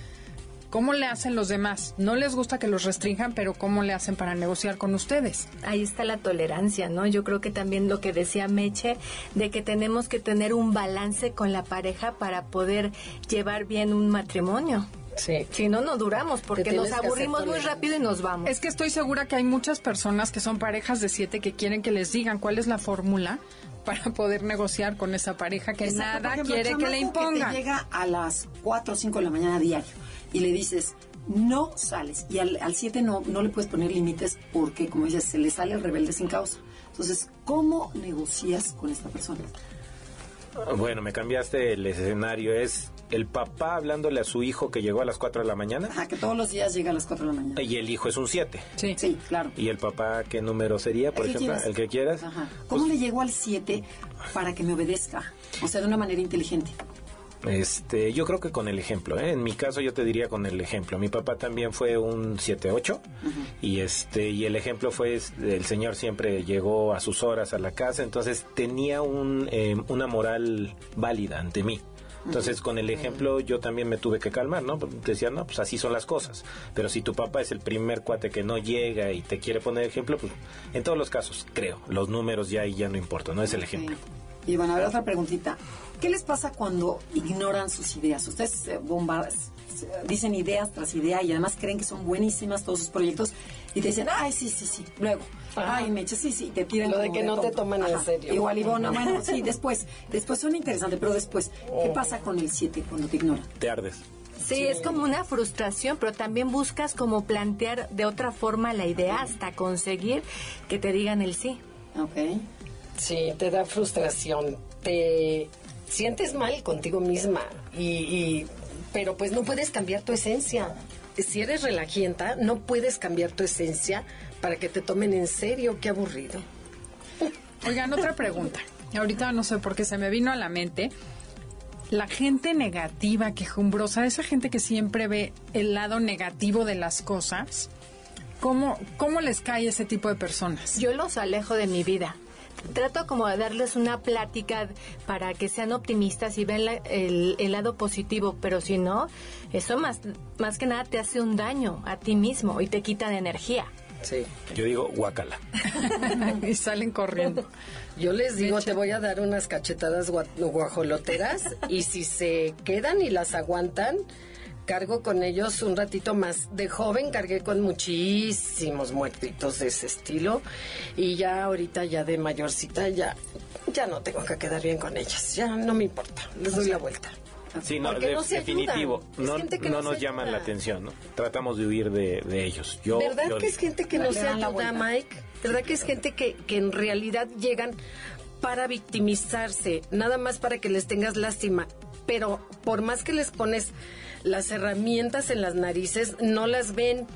¿Cómo 0.72 0.94
le 0.94 1.04
hacen 1.04 1.34
los 1.34 1.48
demás? 1.48 1.94
No 1.98 2.16
les 2.16 2.34
gusta 2.34 2.58
que 2.58 2.66
los 2.66 2.84
restrinjan, 2.84 3.34
pero 3.34 3.52
¿cómo 3.52 3.82
le 3.82 3.92
hacen 3.92 4.16
para 4.16 4.34
negociar 4.34 4.78
con 4.78 4.94
ustedes? 4.94 5.46
Ahí 5.64 5.82
está 5.82 6.02
la 6.02 6.16
tolerancia, 6.16 6.88
¿no? 6.88 7.06
Yo 7.06 7.24
creo 7.24 7.42
que 7.42 7.50
también 7.50 7.90
lo 7.90 8.00
que 8.00 8.14
decía 8.14 8.48
Meche, 8.48 8.96
de 9.34 9.50
que 9.50 9.60
tenemos 9.60 10.08
que 10.08 10.18
tener 10.18 10.54
un 10.54 10.72
balance 10.72 11.32
con 11.32 11.52
la 11.52 11.62
pareja 11.62 12.12
para 12.12 12.44
poder 12.46 12.90
llevar 13.28 13.66
bien 13.66 13.92
un 13.92 14.08
matrimonio. 14.08 14.86
Sí. 15.14 15.46
Si 15.50 15.68
no, 15.68 15.82
no 15.82 15.98
duramos 15.98 16.40
porque 16.40 16.72
nos 16.72 16.90
aburrimos 16.90 17.44
muy 17.44 17.58
rápido 17.58 17.96
y 17.96 17.98
nos 17.98 18.22
vamos. 18.22 18.48
Es 18.48 18.58
que 18.58 18.68
estoy 18.68 18.88
segura 18.88 19.26
que 19.26 19.36
hay 19.36 19.44
muchas 19.44 19.78
personas 19.80 20.32
que 20.32 20.40
son 20.40 20.58
parejas 20.58 21.02
de 21.02 21.10
siete 21.10 21.40
que 21.40 21.52
quieren 21.52 21.82
que 21.82 21.90
les 21.90 22.12
digan 22.12 22.38
cuál 22.38 22.58
es 22.58 22.66
la 22.66 22.78
fórmula 22.78 23.40
para 23.84 24.04
poder 24.12 24.42
negociar 24.42 24.96
con 24.96 25.14
esa 25.14 25.36
pareja 25.36 25.74
que 25.74 25.84
Exacto, 25.84 26.22
nada 26.22 26.34
ejemplo, 26.34 26.54
quiere 26.54 26.76
que 26.76 26.88
le 26.88 26.98
impongan. 26.98 27.50
te 27.50 27.56
llega 27.58 27.86
a 27.90 28.06
las 28.06 28.48
4 28.62 28.94
o 28.94 28.96
5 28.96 29.18
de 29.18 29.24
la 29.24 29.30
mañana 29.30 29.58
diario 29.58 29.90
y 30.32 30.40
le 30.40 30.48
dices, 30.52 30.94
no 31.26 31.72
sales. 31.76 32.26
Y 32.30 32.38
al 32.38 32.74
7 32.74 33.02
no, 33.02 33.22
no 33.26 33.42
le 33.42 33.48
puedes 33.48 33.70
poner 33.70 33.90
límites 33.90 34.38
porque, 34.52 34.88
como 34.88 35.06
dices, 35.06 35.24
se 35.24 35.38
le 35.38 35.50
sale 35.50 35.74
el 35.74 35.82
rebelde 35.82 36.12
sin 36.12 36.28
causa. 36.28 36.58
Entonces, 36.90 37.30
¿cómo 37.44 37.90
negocias 37.94 38.74
con 38.78 38.90
esta 38.90 39.08
persona? 39.08 39.40
Bueno, 40.76 41.00
me 41.00 41.12
cambiaste 41.12 41.72
el 41.72 41.86
escenario. 41.86 42.54
Es 42.54 42.91
el 43.12 43.26
papá 43.26 43.76
hablándole 43.76 44.20
a 44.20 44.24
su 44.24 44.42
hijo 44.42 44.70
que 44.70 44.82
llegó 44.82 45.00
a 45.02 45.04
las 45.04 45.18
4 45.18 45.42
de 45.42 45.48
la 45.48 45.54
mañana 45.54 45.88
Ajá, 45.88 46.08
que 46.08 46.16
todos 46.16 46.36
los 46.36 46.50
días 46.50 46.74
llega 46.74 46.90
a 46.90 46.94
las 46.94 47.06
4 47.06 47.26
de 47.26 47.32
la 47.32 47.40
mañana. 47.40 47.62
y 47.62 47.76
el 47.76 47.88
hijo 47.90 48.08
es 48.08 48.16
un 48.16 48.26
7. 48.26 48.60
Sí. 48.76 48.94
Sí, 48.98 49.16
claro. 49.28 49.50
¿Y 49.56 49.68
el 49.68 49.78
papá 49.78 50.24
qué 50.24 50.42
número 50.42 50.78
sería, 50.78 51.12
por 51.12 51.26
El 51.26 51.36
ejemplo? 51.36 51.56
El 51.64 51.74
que 51.74 51.88
quieras. 51.88 52.22
Ajá. 52.22 52.48
¿Cómo 52.68 52.86
Pues, 52.86 52.94
le 52.94 52.98
llegó 52.98 53.20
al 53.20 53.30
7 53.30 53.82
para 54.34 54.54
que 54.54 54.62
me 54.64 54.72
obedezca? 54.74 55.32
O 55.62 55.68
sea, 55.68 55.80
de 55.80 55.86
una 55.86 55.96
manera 55.96 56.20
inteligente. 56.20 56.70
Este, 57.46 58.12
yo 58.12 58.24
creo 58.24 58.38
que 58.38 58.52
con 58.52 58.68
el 58.68 58.78
ejemplo, 58.78 59.18
¿eh? 59.18 59.30
en 59.32 59.42
mi 59.42 59.50
caso 59.52 59.80
yo 59.80 59.92
te 59.92 60.04
diría 60.04 60.28
con 60.28 60.46
el 60.46 60.60
ejemplo. 60.60 60.96
Mi 60.98 61.08
papá 61.08 61.34
también 61.34 61.72
fue 61.72 61.98
un 61.98 62.36
7-8 62.38 63.00
y 63.60 63.80
este 63.80 64.30
y 64.30 64.44
el 64.44 64.54
ejemplo 64.54 64.92
fue 64.92 65.18
el 65.40 65.64
señor 65.64 65.96
siempre 65.96 66.44
llegó 66.44 66.94
a 66.94 67.00
sus 67.00 67.24
horas 67.24 67.52
a 67.52 67.58
la 67.58 67.72
casa, 67.72 68.04
entonces 68.04 68.46
tenía 68.54 69.02
un, 69.02 69.48
eh, 69.50 69.74
una 69.88 70.06
moral 70.06 70.76
válida 70.94 71.40
ante 71.40 71.64
mí. 71.64 71.80
Entonces, 72.24 72.60
con 72.60 72.78
el 72.78 72.88
ejemplo, 72.90 73.40
yo 73.40 73.58
también 73.58 73.88
me 73.88 73.98
tuve 73.98 74.18
que 74.20 74.30
calmar, 74.30 74.62
¿no? 74.62 74.76
Decía, 75.04 75.30
no, 75.30 75.44
pues 75.46 75.58
así 75.58 75.76
son 75.78 75.92
las 75.92 76.06
cosas. 76.06 76.44
Pero 76.74 76.88
si 76.88 77.02
tu 77.02 77.14
papá 77.14 77.40
es 77.40 77.50
el 77.50 77.58
primer 77.60 78.02
cuate 78.02 78.30
que 78.30 78.42
no 78.44 78.58
llega 78.58 79.10
y 79.12 79.22
te 79.22 79.38
quiere 79.40 79.60
poner 79.60 79.84
ejemplo, 79.84 80.16
pues 80.18 80.32
en 80.72 80.82
todos 80.84 80.96
los 80.96 81.10
casos, 81.10 81.46
creo, 81.52 81.80
los 81.88 82.08
números 82.08 82.48
ya 82.50 82.62
ahí 82.62 82.74
ya 82.74 82.88
no 82.88 82.96
importan, 82.96 83.34
no 83.36 83.42
es 83.42 83.52
el 83.54 83.62
ejemplo. 83.64 83.96
Y 84.46 84.56
bueno, 84.56 84.74
a 84.74 84.76
ver, 84.78 84.86
otra 84.86 85.04
preguntita. 85.04 85.56
¿Qué 86.00 86.08
les 86.08 86.22
pasa 86.24 86.50
cuando 86.52 86.98
ignoran 87.14 87.70
sus 87.70 87.96
ideas? 87.96 88.26
Ustedes 88.26 88.68
bomba- 88.84 89.28
s- 89.28 89.50
dicen 90.08 90.34
ideas 90.34 90.72
tras 90.72 90.94
idea 90.96 91.22
y 91.22 91.30
además 91.30 91.56
creen 91.60 91.78
que 91.78 91.84
son 91.84 92.04
buenísimas 92.04 92.64
todos 92.64 92.80
sus 92.80 92.88
proyectos 92.88 93.32
y 93.74 93.80
te 93.80 93.88
dicen, 93.88 94.08
ay, 94.10 94.32
sí, 94.32 94.48
sí, 94.48 94.66
sí. 94.66 94.84
Luego, 94.98 95.22
ay, 95.56 95.90
Meche, 95.90 96.16
sí, 96.16 96.30
sí, 96.32 96.50
te 96.54 96.64
tiran 96.64 96.90
Lo 96.90 96.98
de 96.98 97.10
que 97.12 97.22
no 97.22 97.40
te 97.40 97.50
toman 97.50 97.82
en 97.86 98.00
serio. 98.04 98.34
Igual, 98.34 98.58
Ivona, 98.58 98.90
bueno, 98.90 99.22
sí, 99.22 99.42
después. 99.44 99.86
Después 100.10 100.40
suena 100.40 100.56
interesante, 100.56 100.96
pero 100.96 101.12
después, 101.14 101.50
¿qué 101.82 101.88
pasa 101.90 102.18
con 102.20 102.38
el 102.38 102.50
7 102.50 102.84
cuando 102.88 103.08
te 103.08 103.16
ignoran? 103.16 103.44
Te 103.58 103.70
ardes. 103.70 103.96
Sí, 104.44 104.64
es 104.66 104.80
como 104.80 105.04
una 105.04 105.22
frustración, 105.24 105.96
pero 105.98 106.12
también 106.12 106.50
buscas 106.50 106.94
como 106.94 107.24
plantear 107.24 107.88
de 107.90 108.06
otra 108.06 108.32
forma 108.32 108.72
la 108.72 108.86
idea 108.86 109.22
hasta 109.22 109.52
conseguir 109.52 110.22
que 110.68 110.78
te 110.78 110.92
digan 110.92 111.22
el 111.22 111.34
sí. 111.34 111.58
Ok. 111.96 112.40
Sí, 112.98 113.32
te 113.38 113.50
da 113.50 113.64
frustración, 113.64 114.56
te 114.82 115.48
sientes 115.88 116.34
mal 116.34 116.62
contigo 116.62 117.00
misma 117.00 117.40
y, 117.76 117.82
y- 117.86 118.46
pero 118.92 119.16
pues 119.16 119.32
no 119.32 119.42
puedes 119.42 119.70
cambiar 119.70 120.02
tu 120.02 120.12
esencia. 120.12 120.74
Si 121.16 121.42
eres 121.42 121.62
relajienta, 121.62 122.36
no 122.36 122.60
puedes 122.60 122.98
cambiar 122.98 123.32
tu 123.32 123.44
esencia 123.44 124.04
para 124.40 124.56
que 124.56 124.68
te 124.68 124.80
tomen 124.80 125.12
en 125.12 125.26
serio, 125.26 125.78
qué 125.80 125.90
aburrido. 125.90 126.40
Oigan, 127.66 127.92
otra 127.92 128.14
pregunta. 128.14 128.60
Ahorita 128.96 129.32
no 129.32 129.44
sé 129.44 129.58
por 129.58 129.74
qué 129.74 129.84
se 129.84 129.98
me 129.98 130.10
vino 130.10 130.32
a 130.32 130.36
la 130.36 130.48
mente. 130.48 130.90
La 131.90 132.08
gente 132.08 132.54
negativa, 132.54 133.32
quejumbrosa, 133.32 134.06
esa 134.06 134.22
gente 134.22 134.48
que 134.48 134.58
siempre 134.58 135.08
ve 135.08 135.32
el 135.52 135.74
lado 135.74 136.00
negativo 136.00 136.64
de 136.64 136.74
las 136.74 137.02
cosas, 137.02 137.68
¿cómo, 138.40 138.78
cómo 138.96 139.20
les 139.20 139.40
cae 139.42 139.68
ese 139.68 139.84
tipo 139.84 140.08
de 140.08 140.14
personas? 140.14 140.78
Yo 140.78 140.94
los 140.94 141.18
alejo 141.18 141.54
de 141.54 141.66
mi 141.66 141.84
vida. 141.84 142.16
Trato 142.72 143.06
como 143.06 143.26
de 143.28 143.36
darles 143.36 143.76
una 143.76 144.00
plática 144.00 144.68
para 145.06 145.34
que 145.34 145.48
sean 145.48 145.72
optimistas 145.72 146.38
y 146.38 146.44
vean 146.44 146.64
la- 146.64 146.74
el, 146.74 147.36
el 147.38 147.52
lado 147.52 147.74
positivo, 147.76 148.36
pero 148.40 148.60
si 148.60 148.78
no, 148.78 149.08
eso 149.52 149.78
más, 149.78 150.00
más 150.38 150.58
que 150.58 150.66
nada 150.66 150.84
te 150.84 150.98
hace 150.98 151.20
un 151.20 151.36
daño 151.36 151.82
a 151.86 151.98
ti 151.98 152.16
mismo 152.16 152.60
y 152.60 152.66
te 152.68 152.80
quita 152.82 153.08
de 153.10 153.16
energía. 153.18 153.66
Sí. 154.02 154.24
Yo 154.54 154.64
digo 154.64 154.88
guacala. 154.96 155.38
y 156.42 156.54
salen 156.54 156.90
corriendo. 156.90 157.44
Yo 157.96 158.12
les 158.12 158.36
digo, 158.36 158.60
te 158.60 158.72
voy 158.72 158.90
a 158.90 158.98
dar 158.98 159.20
unas 159.20 159.46
cachetadas 159.46 160.10
gua- 160.10 160.26
guajoloteras 160.36 161.56
y 161.68 161.82
si 161.82 162.02
se 162.04 162.54
quedan 162.64 163.00
y 163.00 163.10
las 163.10 163.34
aguantan, 163.34 163.96
cargo 164.66 165.02
con 165.02 165.22
ellos 165.22 165.62
un 165.62 165.76
ratito 165.76 166.14
más. 166.14 166.54
De 166.56 166.68
joven 166.68 167.10
cargué 167.10 167.40
con 167.40 167.60
muchísimos 167.60 168.92
muertitos 168.92 169.58
de 169.58 169.68
ese 169.68 169.86
estilo 169.86 170.42
y 170.96 171.16
ya 171.16 171.44
ahorita 171.44 171.84
ya 171.84 172.04
de 172.04 172.18
mayorcita 172.18 172.88
ya 172.88 173.16
ya 173.72 173.86
no 173.86 174.00
tengo 174.02 174.24
que 174.24 174.36
quedar 174.38 174.62
bien 174.62 174.78
con 174.78 174.96
ellas. 174.96 175.34
Ya 175.36 175.46
no 175.56 175.74
me 175.74 175.84
importa, 175.84 176.28
les 176.40 176.54
doy 176.54 176.68
la 176.68 176.78
vuelta. 176.78 177.10
Sí, 177.62 177.78
no, 177.78 177.90
Porque 177.90 178.06
de- 178.08 178.14
no 178.14 178.22
se 178.22 178.36
definitivo. 178.36 179.02
No, 179.18 179.36
no 179.36 179.44
no 179.68 179.82
nos 179.82 180.00
llaman 180.00 180.32
la 180.32 180.38
atención, 180.38 180.84
¿no? 180.84 180.92
Tratamos 181.14 181.58
de 181.58 181.66
huir 181.66 181.90
de, 181.90 182.22
de 182.24 182.44
ellos. 182.46 182.80
Yo, 182.82 182.98
¿Verdad 182.98 183.28
yo- 183.28 183.36
que 183.38 183.46
es 183.46 183.58
gente 183.58 183.86
que 183.86 183.98
no 183.98 184.10
se 184.12 184.26
ayuda. 184.26 184.72
Mike? 184.72 185.16
¿Verdad 185.42 185.62
que 185.62 185.74
es 185.74 185.82
gente 185.82 186.12
que, 186.14 186.34
que 186.34 186.56
en 186.56 186.72
realidad 186.72 187.28
llegan 187.38 187.72
para 188.40 188.66
victimizarse, 188.68 189.82
nada 189.90 190.16
más 190.16 190.38
para 190.38 190.58
que 190.58 190.70
les 190.70 190.86
tengas 190.86 191.16
lástima? 191.16 191.68
Pero 192.06 192.40
por 192.64 192.80
más 192.80 193.04
que 193.04 193.12
les 193.12 193.30
pones 193.30 193.68
las 194.22 194.50
herramientas 194.50 195.30
en 195.30 195.40
las 195.40 195.54
narices 195.54 196.16
no 196.20 196.46
las 196.46 196.74
ven. 196.74 197.06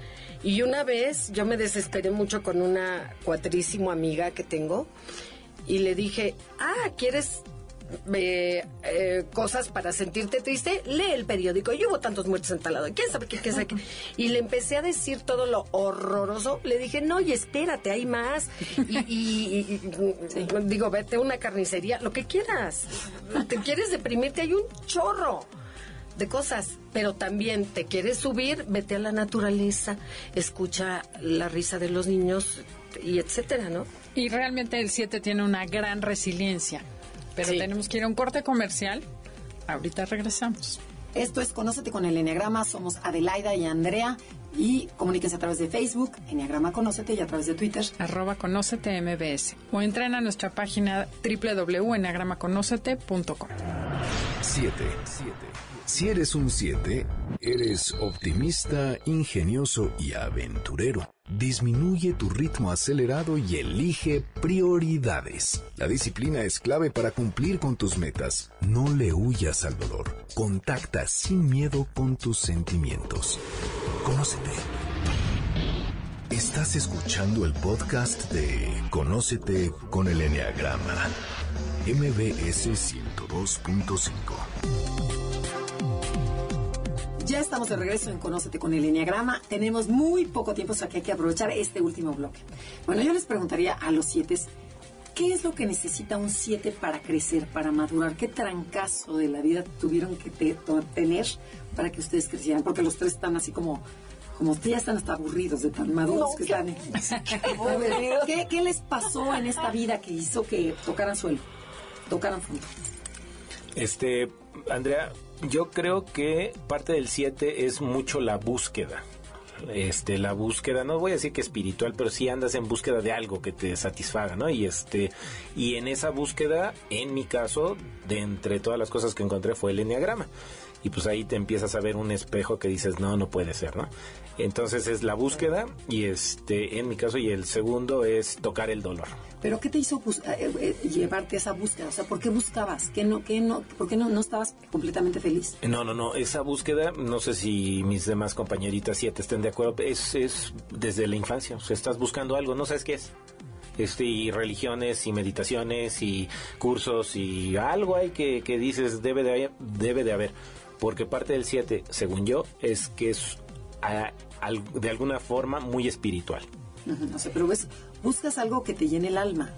Y 0.42 0.62
una 0.62 0.84
vez 0.84 1.32
yo 1.32 1.44
me 1.44 1.56
desesperé 1.56 2.10
mucho 2.10 2.42
con 2.42 2.62
una 2.62 3.14
cuatrísimo 3.24 3.90
amiga 3.90 4.30
que 4.30 4.44
tengo 4.44 4.86
y 5.66 5.78
le 5.78 5.94
dije, 5.94 6.34
ah, 6.60 6.90
¿quieres 6.96 7.42
eh, 8.12 8.64
eh, 8.82 9.24
cosas 9.32 9.68
para 9.68 9.92
sentirte 9.92 10.40
triste, 10.40 10.82
lee 10.86 11.12
el 11.12 11.24
periódico. 11.24 11.72
Y 11.72 11.84
hubo 11.86 12.00
tantos 12.00 12.26
muertos 12.26 12.50
en 12.50 12.58
tal 12.58 12.76
¿Quién 12.94 13.10
sabe 13.10 13.26
qué, 13.26 13.38
qué, 13.38 13.52
qué? 13.66 13.76
Y 14.16 14.28
le 14.28 14.40
empecé 14.40 14.76
a 14.76 14.82
decir 14.82 15.20
todo 15.20 15.46
lo 15.46 15.66
horroroso. 15.70 16.60
Le 16.64 16.78
dije, 16.78 17.00
no, 17.00 17.20
y 17.20 17.32
espérate, 17.32 17.90
hay 17.90 18.06
más. 18.06 18.48
Y, 19.08 19.80
digo, 20.64 20.90
vete 20.90 21.16
a 21.16 21.20
una 21.20 21.38
carnicería, 21.38 22.00
lo 22.00 22.12
que 22.12 22.24
quieras. 22.24 22.86
Te 23.48 23.56
quieres 23.58 23.90
deprimirte, 23.90 24.42
hay 24.42 24.54
un 24.54 24.64
chorro 24.86 25.40
de 26.18 26.28
cosas, 26.28 26.78
pero 26.92 27.14
también 27.14 27.66
te 27.66 27.84
quieres 27.84 28.18
subir, 28.18 28.64
vete 28.68 28.96
a 28.96 28.98
la 28.98 29.12
naturaleza, 29.12 29.96
escucha 30.34 31.02
la 31.20 31.48
risa 31.48 31.78
de 31.78 31.90
los 31.90 32.06
niños 32.06 32.60
y 33.02 33.18
etcétera, 33.18 33.68
¿no? 33.68 33.84
Y 34.14 34.28
realmente 34.28 34.80
el 34.80 34.90
7 34.90 35.20
tiene 35.20 35.44
una 35.44 35.66
gran 35.66 36.02
resiliencia. 36.02 36.82
Pero 37.34 37.50
tenemos 37.50 37.88
que 37.88 37.98
ir 37.98 38.04
a 38.04 38.06
un 38.06 38.14
corte 38.14 38.42
comercial. 38.42 39.02
Ahorita 39.66 40.06
regresamos. 40.06 40.80
Esto 41.14 41.40
es 41.40 41.52
Conócete 41.52 41.90
con 41.90 42.04
el 42.06 42.16
Enneagrama. 42.16 42.64
Somos 42.64 42.96
Adelaida 43.02 43.54
y 43.54 43.66
Andrea. 43.66 44.16
Y 44.56 44.88
comuníquense 44.96 45.36
a 45.36 45.38
través 45.38 45.58
de 45.58 45.68
Facebook, 45.68 46.12
Enneagrama 46.30 46.72
Conócete, 46.72 47.12
y 47.12 47.20
a 47.20 47.26
través 47.26 47.44
de 47.46 47.52
Twitter. 47.54 47.84
Arroba 47.98 48.36
Conócete 48.36 48.98
MBS. 49.02 49.54
O 49.70 49.82
entren 49.82 50.14
a 50.14 50.22
nuestra 50.22 50.48
página 50.50 51.08
www.enneagramaconócete.com. 51.22 53.48
7. 54.40 54.72
Si 55.86 56.08
eres 56.08 56.34
un 56.34 56.50
7, 56.50 57.06
eres 57.40 57.94
optimista, 58.00 58.98
ingenioso 59.04 59.92
y 60.00 60.14
aventurero. 60.14 61.08
Disminuye 61.30 62.12
tu 62.12 62.28
ritmo 62.28 62.72
acelerado 62.72 63.38
y 63.38 63.56
elige 63.56 64.24
prioridades. 64.42 65.62
La 65.76 65.86
disciplina 65.86 66.42
es 66.42 66.58
clave 66.58 66.90
para 66.90 67.12
cumplir 67.12 67.60
con 67.60 67.76
tus 67.76 67.98
metas. 67.98 68.50
No 68.62 68.92
le 68.96 69.12
huyas 69.12 69.64
al 69.64 69.78
dolor. 69.78 70.26
Contacta 70.34 71.06
sin 71.06 71.48
miedo 71.48 71.86
con 71.94 72.16
tus 72.16 72.38
sentimientos. 72.38 73.38
Conócete. 74.04 74.50
Estás 76.30 76.74
escuchando 76.74 77.44
el 77.46 77.52
podcast 77.52 78.32
de 78.32 78.82
Conócete 78.90 79.70
con 79.90 80.08
el 80.08 80.20
Enneagrama. 80.20 81.06
MBS 81.86 82.70
102.5. 82.70 84.10
Ya 87.36 87.42
estamos 87.42 87.68
de 87.68 87.76
regreso 87.76 88.08
en 88.08 88.16
Conócete 88.18 88.58
con 88.58 88.72
el 88.72 88.82
Enneagrama. 88.82 89.42
Tenemos 89.46 89.88
muy 89.88 90.24
poco 90.24 90.54
tiempo, 90.54 90.72
o 90.72 90.74
sea 90.74 90.88
que 90.88 90.96
hay 90.96 91.02
que 91.02 91.12
aprovechar 91.12 91.50
este 91.50 91.82
último 91.82 92.14
bloque. 92.14 92.40
Bueno, 92.86 93.02
yo 93.02 93.12
les 93.12 93.26
preguntaría 93.26 93.74
a 93.74 93.90
los 93.90 94.06
siete, 94.06 94.40
¿qué 95.14 95.34
es 95.34 95.44
lo 95.44 95.54
que 95.54 95.66
necesita 95.66 96.16
un 96.16 96.30
siete 96.30 96.72
para 96.72 97.02
crecer, 97.02 97.46
para 97.46 97.72
madurar? 97.72 98.16
¿Qué 98.16 98.26
trancazo 98.26 99.18
de 99.18 99.28
la 99.28 99.42
vida 99.42 99.64
tuvieron 99.78 100.16
que 100.16 100.30
tener 100.30 101.26
para 101.76 101.92
que 101.92 102.00
ustedes 102.00 102.26
crecieran? 102.26 102.62
Porque 102.62 102.80
los 102.80 102.96
tres 102.96 103.12
están 103.12 103.36
así 103.36 103.52
como 103.52 103.82
como 104.38 104.52
ustedes 104.52 104.70
ya 104.70 104.78
están 104.78 104.96
hasta 104.96 105.12
aburridos 105.12 105.60
de 105.60 105.68
tan 105.68 105.92
maduros 105.92 106.36
que 106.36 106.44
están. 106.44 106.74
¿Qué, 108.24 108.46
¿Qué, 108.48 108.62
les 108.62 108.80
pasó 108.80 109.34
en 109.34 109.44
esta 109.44 109.70
vida 109.70 110.00
que 110.00 110.14
hizo 110.14 110.42
que 110.42 110.74
tocaran 110.86 111.14
suelo, 111.14 111.40
tocaran 112.08 112.40
fondo? 112.40 112.62
Este, 113.74 114.32
Andrea, 114.70 115.12
yo 115.42 115.70
creo 115.70 116.04
que 116.04 116.52
parte 116.66 116.92
del 116.92 117.08
7 117.08 117.66
es 117.66 117.80
mucho 117.80 118.20
la 118.20 118.36
búsqueda. 118.36 119.02
Este, 119.72 120.18
la 120.18 120.34
búsqueda, 120.34 120.84
no 120.84 120.98
voy 120.98 121.12
a 121.12 121.14
decir 121.14 121.32
que 121.32 121.40
espiritual, 121.40 121.94
pero 121.96 122.10
sí 122.10 122.28
andas 122.28 122.54
en 122.54 122.68
búsqueda 122.68 123.00
de 123.00 123.12
algo 123.12 123.40
que 123.40 123.52
te 123.52 123.74
satisfaga, 123.76 124.36
¿no? 124.36 124.50
Y 124.50 124.66
este, 124.66 125.10
y 125.56 125.76
en 125.76 125.88
esa 125.88 126.10
búsqueda, 126.10 126.74
en 126.90 127.14
mi 127.14 127.24
caso, 127.24 127.76
de 128.06 128.20
entre 128.20 128.60
todas 128.60 128.78
las 128.78 128.90
cosas 128.90 129.14
que 129.14 129.22
encontré 129.22 129.54
fue 129.54 129.72
el 129.72 129.80
enneagrama. 129.80 130.28
Y 130.82 130.90
pues 130.90 131.06
ahí 131.06 131.24
te 131.24 131.36
empiezas 131.36 131.74
a 131.74 131.80
ver 131.80 131.96
un 131.96 132.10
espejo 132.10 132.58
que 132.58 132.68
dices, 132.68 133.00
no, 133.00 133.16
no 133.16 133.28
puede 133.28 133.54
ser, 133.54 133.76
¿no? 133.76 133.88
Entonces 134.38 134.86
es 134.86 135.02
la 135.02 135.14
búsqueda 135.14 135.66
y 135.88 136.04
este, 136.04 136.78
en 136.78 136.88
mi 136.88 136.96
caso, 136.96 137.16
y 137.16 137.30
el 137.30 137.46
segundo 137.46 138.04
es 138.04 138.36
tocar 138.36 138.68
el 138.68 138.82
dolor. 138.82 139.08
¿Pero 139.40 139.58
qué 139.60 139.70
te 139.70 139.78
hizo 139.78 140.02
eh, 140.26 140.52
eh, 140.60 140.88
llevarte 140.88 141.36
a 141.36 141.38
esa 141.38 141.52
búsqueda? 141.52 141.88
O 141.88 141.92
sea, 141.92 142.04
¿por 142.04 142.18
qué 142.18 142.28
buscabas? 142.28 142.90
¿Qué 142.90 143.04
no, 143.04 143.24
qué 143.24 143.40
no, 143.40 143.62
¿Por 143.78 143.88
qué 143.88 143.96
no, 143.96 144.08
no 144.08 144.20
estabas 144.20 144.54
completamente 144.70 145.20
feliz? 145.20 145.56
No, 145.62 145.84
no, 145.84 145.94
no. 145.94 146.14
Esa 146.14 146.42
búsqueda, 146.42 146.92
no 146.92 147.18
sé 147.20 147.34
si 147.34 147.82
mis 147.82 148.04
demás 148.04 148.34
compañeritas 148.34 148.98
siete 148.98 149.22
estén 149.22 149.40
de 149.40 149.48
acuerdo, 149.48 149.82
es, 149.82 150.14
es 150.14 150.52
desde 150.70 151.06
la 151.06 151.16
infancia. 151.16 151.56
O 151.56 151.60
sea, 151.60 151.74
estás 151.74 151.98
buscando 151.98 152.36
algo, 152.36 152.54
no 152.54 152.66
sabes 152.66 152.84
qué 152.84 152.94
es. 152.94 153.12
Este, 153.78 154.04
y 154.04 154.30
religiones 154.30 155.06
y 155.06 155.12
meditaciones 155.12 156.02
y 156.02 156.28
cursos 156.58 157.14
y 157.14 157.58
algo 157.58 157.96
hay 157.96 158.08
que, 158.08 158.40
que 158.40 158.58
dices 158.58 159.02
debe 159.02 159.22
de, 159.22 159.30
haber, 159.30 159.50
debe 159.58 160.02
de 160.02 160.12
haber. 160.12 160.32
Porque 160.78 161.06
parte 161.06 161.32
del 161.32 161.44
7, 161.44 161.84
según 161.90 162.26
yo, 162.26 162.44
es 162.60 162.88
que 162.90 163.10
es 163.10 163.38
de 164.74 164.90
alguna 164.90 165.20
forma 165.20 165.60
muy 165.60 165.88
espiritual. 165.88 166.42
No 166.84 167.18
sé, 167.18 167.30
pero 167.30 167.46
ves, 167.46 167.68
buscas 168.02 168.38
algo 168.38 168.62
que 168.62 168.74
te 168.74 168.88
llene 168.88 169.08
el 169.08 169.18
alma. 169.18 169.50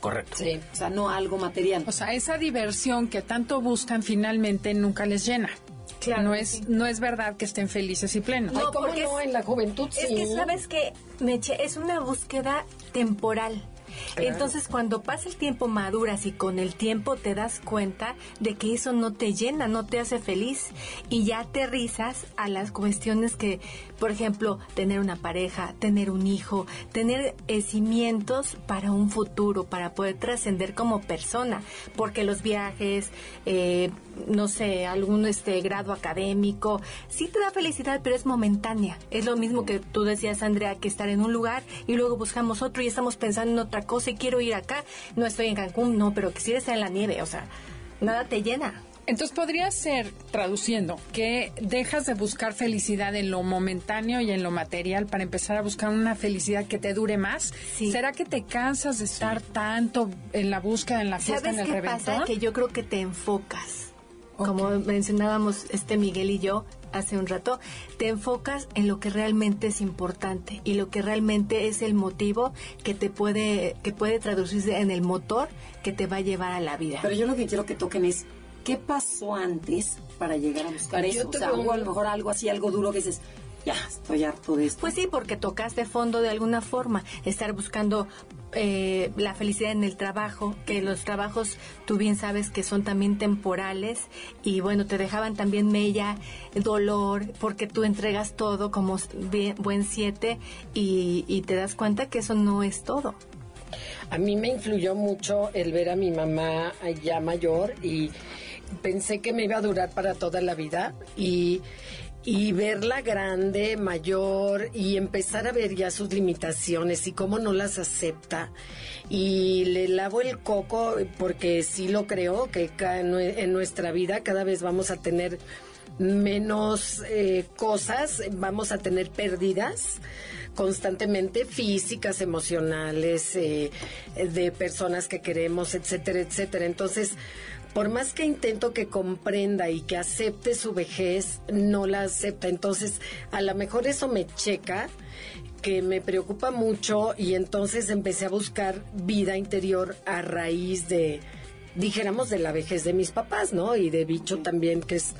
Correcto. 0.00 0.36
Sí. 0.38 0.60
O 0.72 0.76
sea, 0.76 0.90
no 0.90 1.10
algo 1.10 1.38
material. 1.38 1.84
O 1.86 1.92
sea, 1.92 2.12
esa 2.14 2.38
diversión 2.38 3.08
que 3.08 3.22
tanto 3.22 3.60
buscan 3.60 4.02
finalmente 4.02 4.72
nunca 4.74 5.06
les 5.06 5.26
llena. 5.26 5.50
Claro, 6.00 6.22
no 6.22 6.34
es 6.34 6.66
no 6.66 6.86
es 6.86 6.98
verdad 6.98 7.36
que 7.36 7.44
estén 7.44 7.68
felices 7.68 8.16
y 8.16 8.22
plenos. 8.22 8.54
No, 8.54 8.70
porque 8.72 9.02
no? 9.02 9.20
en 9.20 9.34
la 9.34 9.42
juventud 9.42 9.88
Es 9.88 10.06
que 10.06 10.26
sabes 10.26 10.66
que 10.66 10.94
Meche 11.20 11.62
es 11.62 11.76
una 11.76 12.00
búsqueda 12.00 12.64
temporal. 12.92 13.62
Entonces, 14.16 14.68
cuando 14.68 15.02
pasa 15.02 15.28
el 15.28 15.36
tiempo, 15.36 15.68
maduras 15.68 16.26
y 16.26 16.32
con 16.32 16.58
el 16.58 16.74
tiempo 16.74 17.16
te 17.16 17.34
das 17.34 17.60
cuenta 17.64 18.14
de 18.40 18.54
que 18.54 18.74
eso 18.74 18.92
no 18.92 19.12
te 19.12 19.34
llena, 19.34 19.68
no 19.68 19.86
te 19.86 20.00
hace 20.00 20.18
feliz. 20.18 20.70
Y 21.08 21.24
ya 21.24 21.40
aterrizas 21.40 22.26
a 22.36 22.48
las 22.48 22.72
cuestiones 22.72 23.36
que, 23.36 23.60
por 23.98 24.10
ejemplo, 24.10 24.58
tener 24.74 25.00
una 25.00 25.16
pareja, 25.16 25.74
tener 25.78 26.10
un 26.10 26.26
hijo, 26.26 26.66
tener 26.92 27.34
cimientos 27.62 28.56
para 28.66 28.92
un 28.92 29.10
futuro, 29.10 29.64
para 29.64 29.94
poder 29.94 30.18
trascender 30.18 30.74
como 30.74 31.00
persona, 31.00 31.62
porque 31.96 32.24
los 32.24 32.42
viajes, 32.42 33.10
eh, 33.46 33.90
no 34.26 34.48
sé, 34.48 34.86
algún 34.86 35.26
este 35.26 35.60
grado 35.60 35.92
académico, 35.92 36.80
sí 37.08 37.28
te 37.28 37.40
da 37.40 37.50
felicidad, 37.50 38.00
pero 38.02 38.16
es 38.16 38.26
momentánea. 38.26 38.98
Es 39.10 39.24
lo 39.24 39.36
mismo 39.36 39.64
que 39.64 39.78
tú 39.78 40.02
decías, 40.02 40.42
Andrea, 40.42 40.76
que 40.76 40.88
estar 40.88 41.08
en 41.08 41.20
un 41.20 41.32
lugar 41.32 41.62
y 41.86 41.94
luego 41.94 42.16
buscamos 42.16 42.62
otro 42.62 42.82
y 42.82 42.86
estamos 42.86 43.16
pensando 43.16 43.52
en 43.52 43.58
otra 43.58 43.82
cosa 43.82 44.10
y 44.10 44.16
quiero 44.16 44.40
ir 44.40 44.54
acá. 44.54 44.84
No 45.16 45.26
estoy 45.26 45.46
en 45.46 45.54
Cancún, 45.54 45.98
no, 45.98 46.14
pero 46.14 46.32
quisiera 46.32 46.58
estar 46.58 46.74
en 46.74 46.80
la 46.80 46.88
nieve, 46.88 47.22
o 47.22 47.26
sea, 47.26 47.46
nada 48.00 48.24
te 48.24 48.42
llena. 48.42 48.82
Entonces 49.10 49.34
podría 49.34 49.68
ser, 49.72 50.12
traduciendo, 50.30 51.00
que 51.12 51.52
dejas 51.60 52.06
de 52.06 52.14
buscar 52.14 52.52
felicidad 52.52 53.14
en 53.16 53.32
lo 53.32 53.42
momentáneo 53.42 54.20
y 54.20 54.30
en 54.30 54.44
lo 54.44 54.52
material 54.52 55.06
para 55.06 55.24
empezar 55.24 55.56
a 55.56 55.62
buscar 55.62 55.88
una 55.88 56.14
felicidad 56.14 56.66
que 56.66 56.78
te 56.78 56.94
dure 56.94 57.16
más. 57.16 57.52
¿Será 57.76 58.12
que 58.12 58.24
te 58.24 58.44
cansas 58.44 59.00
de 59.00 59.06
estar 59.06 59.40
tanto 59.40 60.10
en 60.32 60.50
la 60.50 60.60
búsqueda, 60.60 61.00
en 61.00 61.10
la 61.10 61.18
fiesta, 61.18 61.50
en 61.50 61.58
el 61.58 61.66
qué 61.66 61.82
pasa? 61.82 62.22
Que 62.24 62.38
yo 62.38 62.52
creo 62.52 62.68
que 62.68 62.84
te 62.84 63.00
enfocas 63.00 63.89
como 64.46 64.70
mencionábamos 64.70 65.66
este 65.70 65.96
Miguel 65.96 66.30
y 66.30 66.38
yo 66.38 66.64
hace 66.92 67.18
un 67.18 67.26
rato, 67.26 67.60
te 67.98 68.08
enfocas 68.08 68.68
en 68.74 68.88
lo 68.88 68.98
que 68.98 69.10
realmente 69.10 69.66
es 69.66 69.80
importante 69.80 70.60
y 70.64 70.74
lo 70.74 70.88
que 70.88 71.02
realmente 71.02 71.68
es 71.68 71.82
el 71.82 71.94
motivo 71.94 72.52
que 72.82 72.94
te 72.94 73.10
puede 73.10 73.76
que 73.82 73.92
puede 73.92 74.18
traducirse 74.18 74.78
en 74.78 74.90
el 74.90 75.02
motor 75.02 75.48
que 75.82 75.92
te 75.92 76.06
va 76.06 76.16
a 76.16 76.20
llevar 76.20 76.52
a 76.52 76.60
la 76.60 76.76
vida. 76.76 77.00
Pero 77.02 77.14
yo 77.14 77.26
lo 77.26 77.36
que 77.36 77.46
quiero 77.46 77.66
que 77.66 77.74
toquen 77.74 78.04
es 78.04 78.24
qué 78.64 78.76
pasó 78.76 79.34
antes 79.34 79.98
para 80.18 80.36
llegar 80.36 80.66
a 80.66 80.70
buscar 80.70 81.04
eso. 81.04 81.28
O 81.28 81.32
sea, 81.32 81.52
o 81.52 81.72
a 81.72 81.76
lo 81.76 81.86
mejor 81.86 82.06
algo 82.06 82.30
así, 82.30 82.48
algo 82.48 82.70
duro 82.70 82.92
que 82.92 82.98
dices, 82.98 83.20
ya 83.64 83.74
estoy 83.88 84.24
harto 84.24 84.56
de 84.56 84.66
esto. 84.66 84.80
Pues 84.80 84.94
sí, 84.94 85.08
porque 85.10 85.36
tocaste 85.36 85.84
fondo 85.84 86.20
de 86.20 86.28
alguna 86.28 86.60
forma, 86.60 87.04
estar 87.24 87.52
buscando 87.52 88.06
eh, 88.52 89.12
la 89.16 89.34
felicidad 89.34 89.72
en 89.72 89.84
el 89.84 89.96
trabajo, 89.96 90.56
que 90.66 90.82
los 90.82 91.04
trabajos 91.04 91.56
tú 91.84 91.96
bien 91.96 92.16
sabes 92.16 92.50
que 92.50 92.62
son 92.62 92.82
también 92.82 93.18
temporales 93.18 94.00
y 94.42 94.60
bueno, 94.60 94.86
te 94.86 94.98
dejaban 94.98 95.34
también 95.34 95.70
mella, 95.70 96.16
dolor, 96.54 97.30
porque 97.38 97.66
tú 97.66 97.84
entregas 97.84 98.34
todo 98.34 98.70
como 98.70 98.98
buen 99.58 99.84
siete 99.84 100.38
y, 100.74 101.24
y 101.28 101.42
te 101.42 101.54
das 101.54 101.74
cuenta 101.74 102.06
que 102.08 102.18
eso 102.18 102.34
no 102.34 102.62
es 102.62 102.82
todo. 102.82 103.14
A 104.10 104.18
mí 104.18 104.34
me 104.34 104.48
influyó 104.48 104.96
mucho 104.96 105.50
el 105.54 105.72
ver 105.72 105.90
a 105.90 105.96
mi 105.96 106.10
mamá 106.10 106.72
ya 107.04 107.20
mayor 107.20 107.74
y 107.82 108.10
pensé 108.82 109.20
que 109.20 109.32
me 109.32 109.44
iba 109.44 109.58
a 109.58 109.60
durar 109.60 109.90
para 109.90 110.14
toda 110.14 110.40
la 110.40 110.54
vida 110.54 110.94
y 111.16 111.60
y 112.24 112.52
verla 112.52 113.00
grande, 113.00 113.76
mayor 113.76 114.70
y 114.74 114.96
empezar 114.96 115.46
a 115.46 115.52
ver 115.52 115.74
ya 115.74 115.90
sus 115.90 116.12
limitaciones 116.12 117.06
y 117.06 117.12
cómo 117.12 117.38
no 117.38 117.52
las 117.52 117.78
acepta. 117.78 118.52
Y 119.08 119.64
le 119.66 119.88
lavo 119.88 120.20
el 120.20 120.38
coco 120.38 120.96
porque 121.18 121.62
sí 121.62 121.88
lo 121.88 122.06
creo 122.06 122.50
que 122.50 122.70
en 122.78 123.52
nuestra 123.52 123.92
vida 123.92 124.20
cada 124.20 124.44
vez 124.44 124.62
vamos 124.62 124.90
a 124.90 124.96
tener 124.96 125.38
menos 125.98 127.02
eh, 127.08 127.44
cosas, 127.56 128.22
vamos 128.32 128.72
a 128.72 128.78
tener 128.78 129.10
pérdidas 129.10 130.00
constantemente 130.54 131.44
físicas, 131.44 132.20
emocionales, 132.20 133.36
eh, 133.36 133.70
de 134.16 134.52
personas 134.52 135.08
que 135.08 135.20
queremos, 135.20 135.74
etcétera, 135.74 136.20
etcétera. 136.20 136.66
Entonces, 136.66 137.12
por 137.74 137.88
más 137.88 138.12
que 138.12 138.24
intento 138.24 138.72
que 138.72 138.86
comprenda 138.86 139.70
y 139.70 139.82
que 139.82 139.96
acepte 139.96 140.54
su 140.54 140.72
vejez, 140.72 141.40
no 141.52 141.86
la 141.86 142.02
acepta. 142.02 142.48
Entonces, 142.48 143.00
a 143.30 143.40
lo 143.42 143.54
mejor 143.54 143.86
eso 143.86 144.08
me 144.08 144.26
checa 144.26 144.88
que 145.62 145.82
me 145.82 146.00
preocupa 146.00 146.50
mucho 146.50 147.14
y 147.16 147.34
entonces 147.34 147.90
empecé 147.90 148.26
a 148.26 148.30
buscar 148.30 148.82
vida 148.94 149.36
interior 149.36 149.94
a 150.06 150.22
raíz 150.22 150.88
de, 150.88 151.20
dijéramos, 151.74 152.30
de 152.30 152.38
la 152.38 152.52
vejez 152.52 152.84
de 152.84 152.92
mis 152.92 153.10
papás, 153.10 153.52
¿no? 153.52 153.76
Y 153.76 153.90
de 153.90 154.04
bicho 154.04 154.38
también, 154.38 154.80
que 154.80 154.96
es 154.96 155.12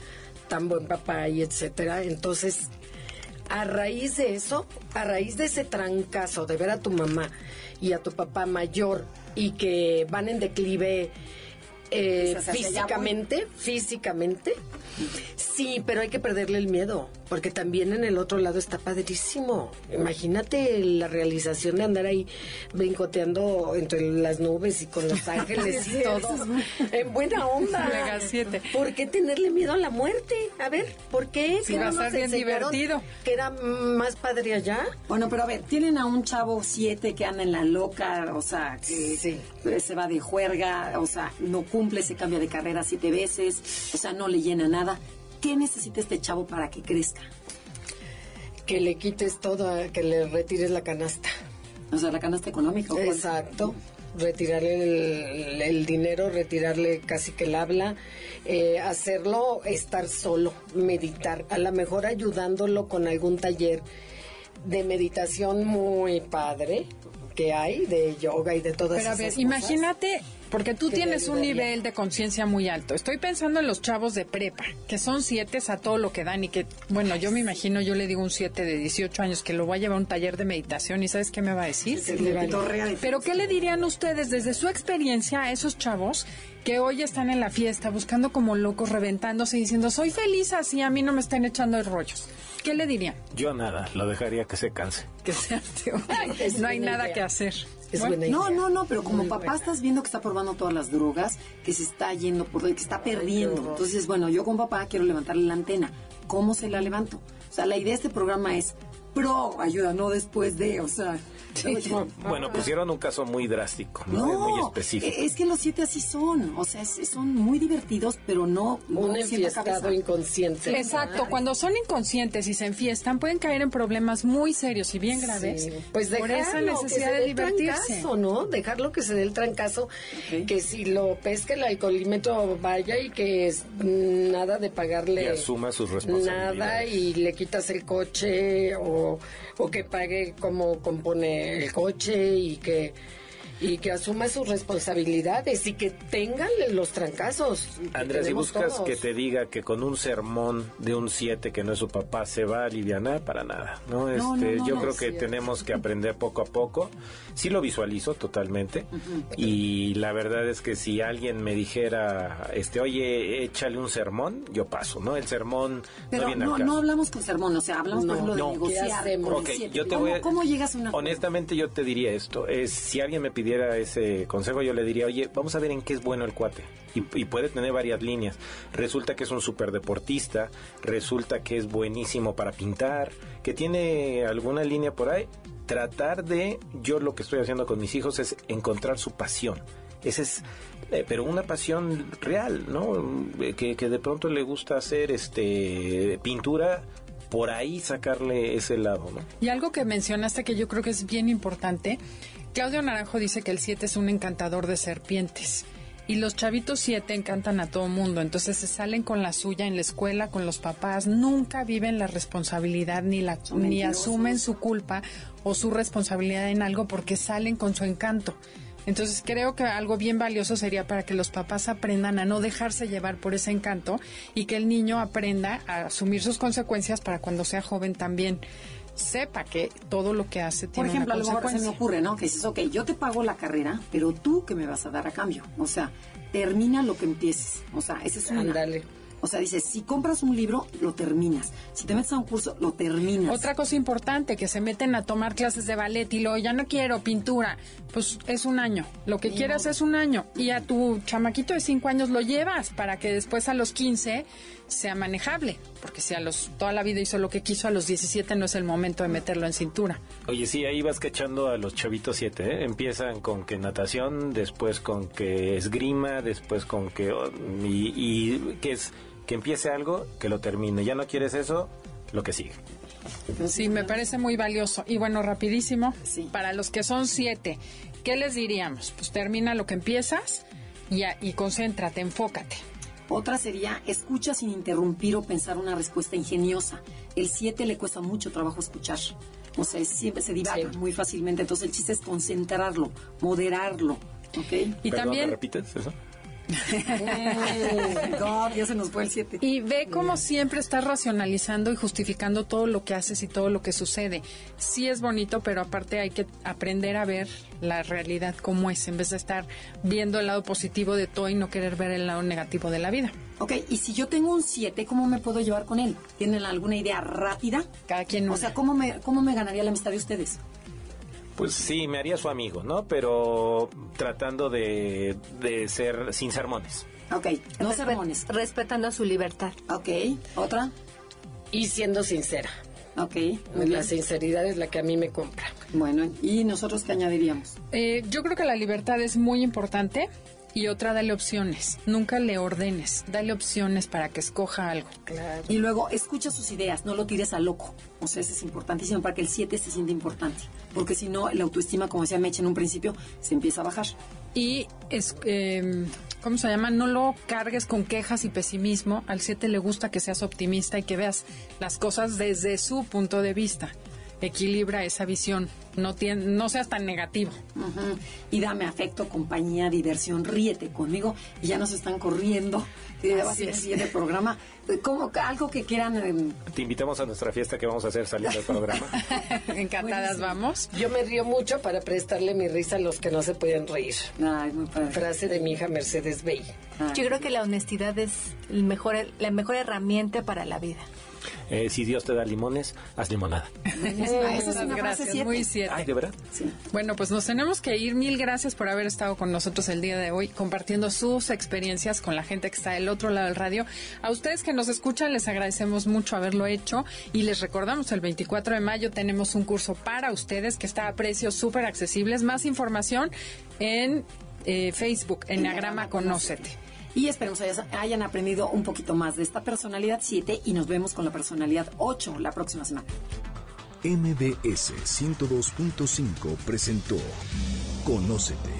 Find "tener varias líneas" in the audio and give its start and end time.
177.49-178.37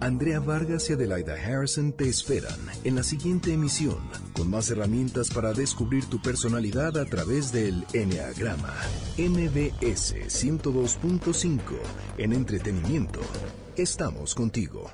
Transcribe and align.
Andrea 0.00 0.40
Vargas 0.40 0.90
y 0.90 0.94
Adelaida 0.94 1.34
Harrison 1.34 1.92
te 1.92 2.08
esperan 2.08 2.58
en 2.82 2.96
la 2.96 3.04
siguiente 3.04 3.52
emisión 3.52 3.98
con 4.34 4.50
más 4.50 4.68
herramientas 4.70 5.30
para 5.30 5.52
descubrir 5.52 6.04
tu 6.06 6.20
personalidad 6.20 6.96
a 6.98 7.04
través 7.06 7.52
del 7.52 7.84
Enneagrama. 7.92 8.74
MBS 9.16 10.14
102.5 10.28 11.60
en 12.18 12.32
entretenimiento. 12.32 13.20
Estamos 13.76 14.34
contigo. 14.34 14.90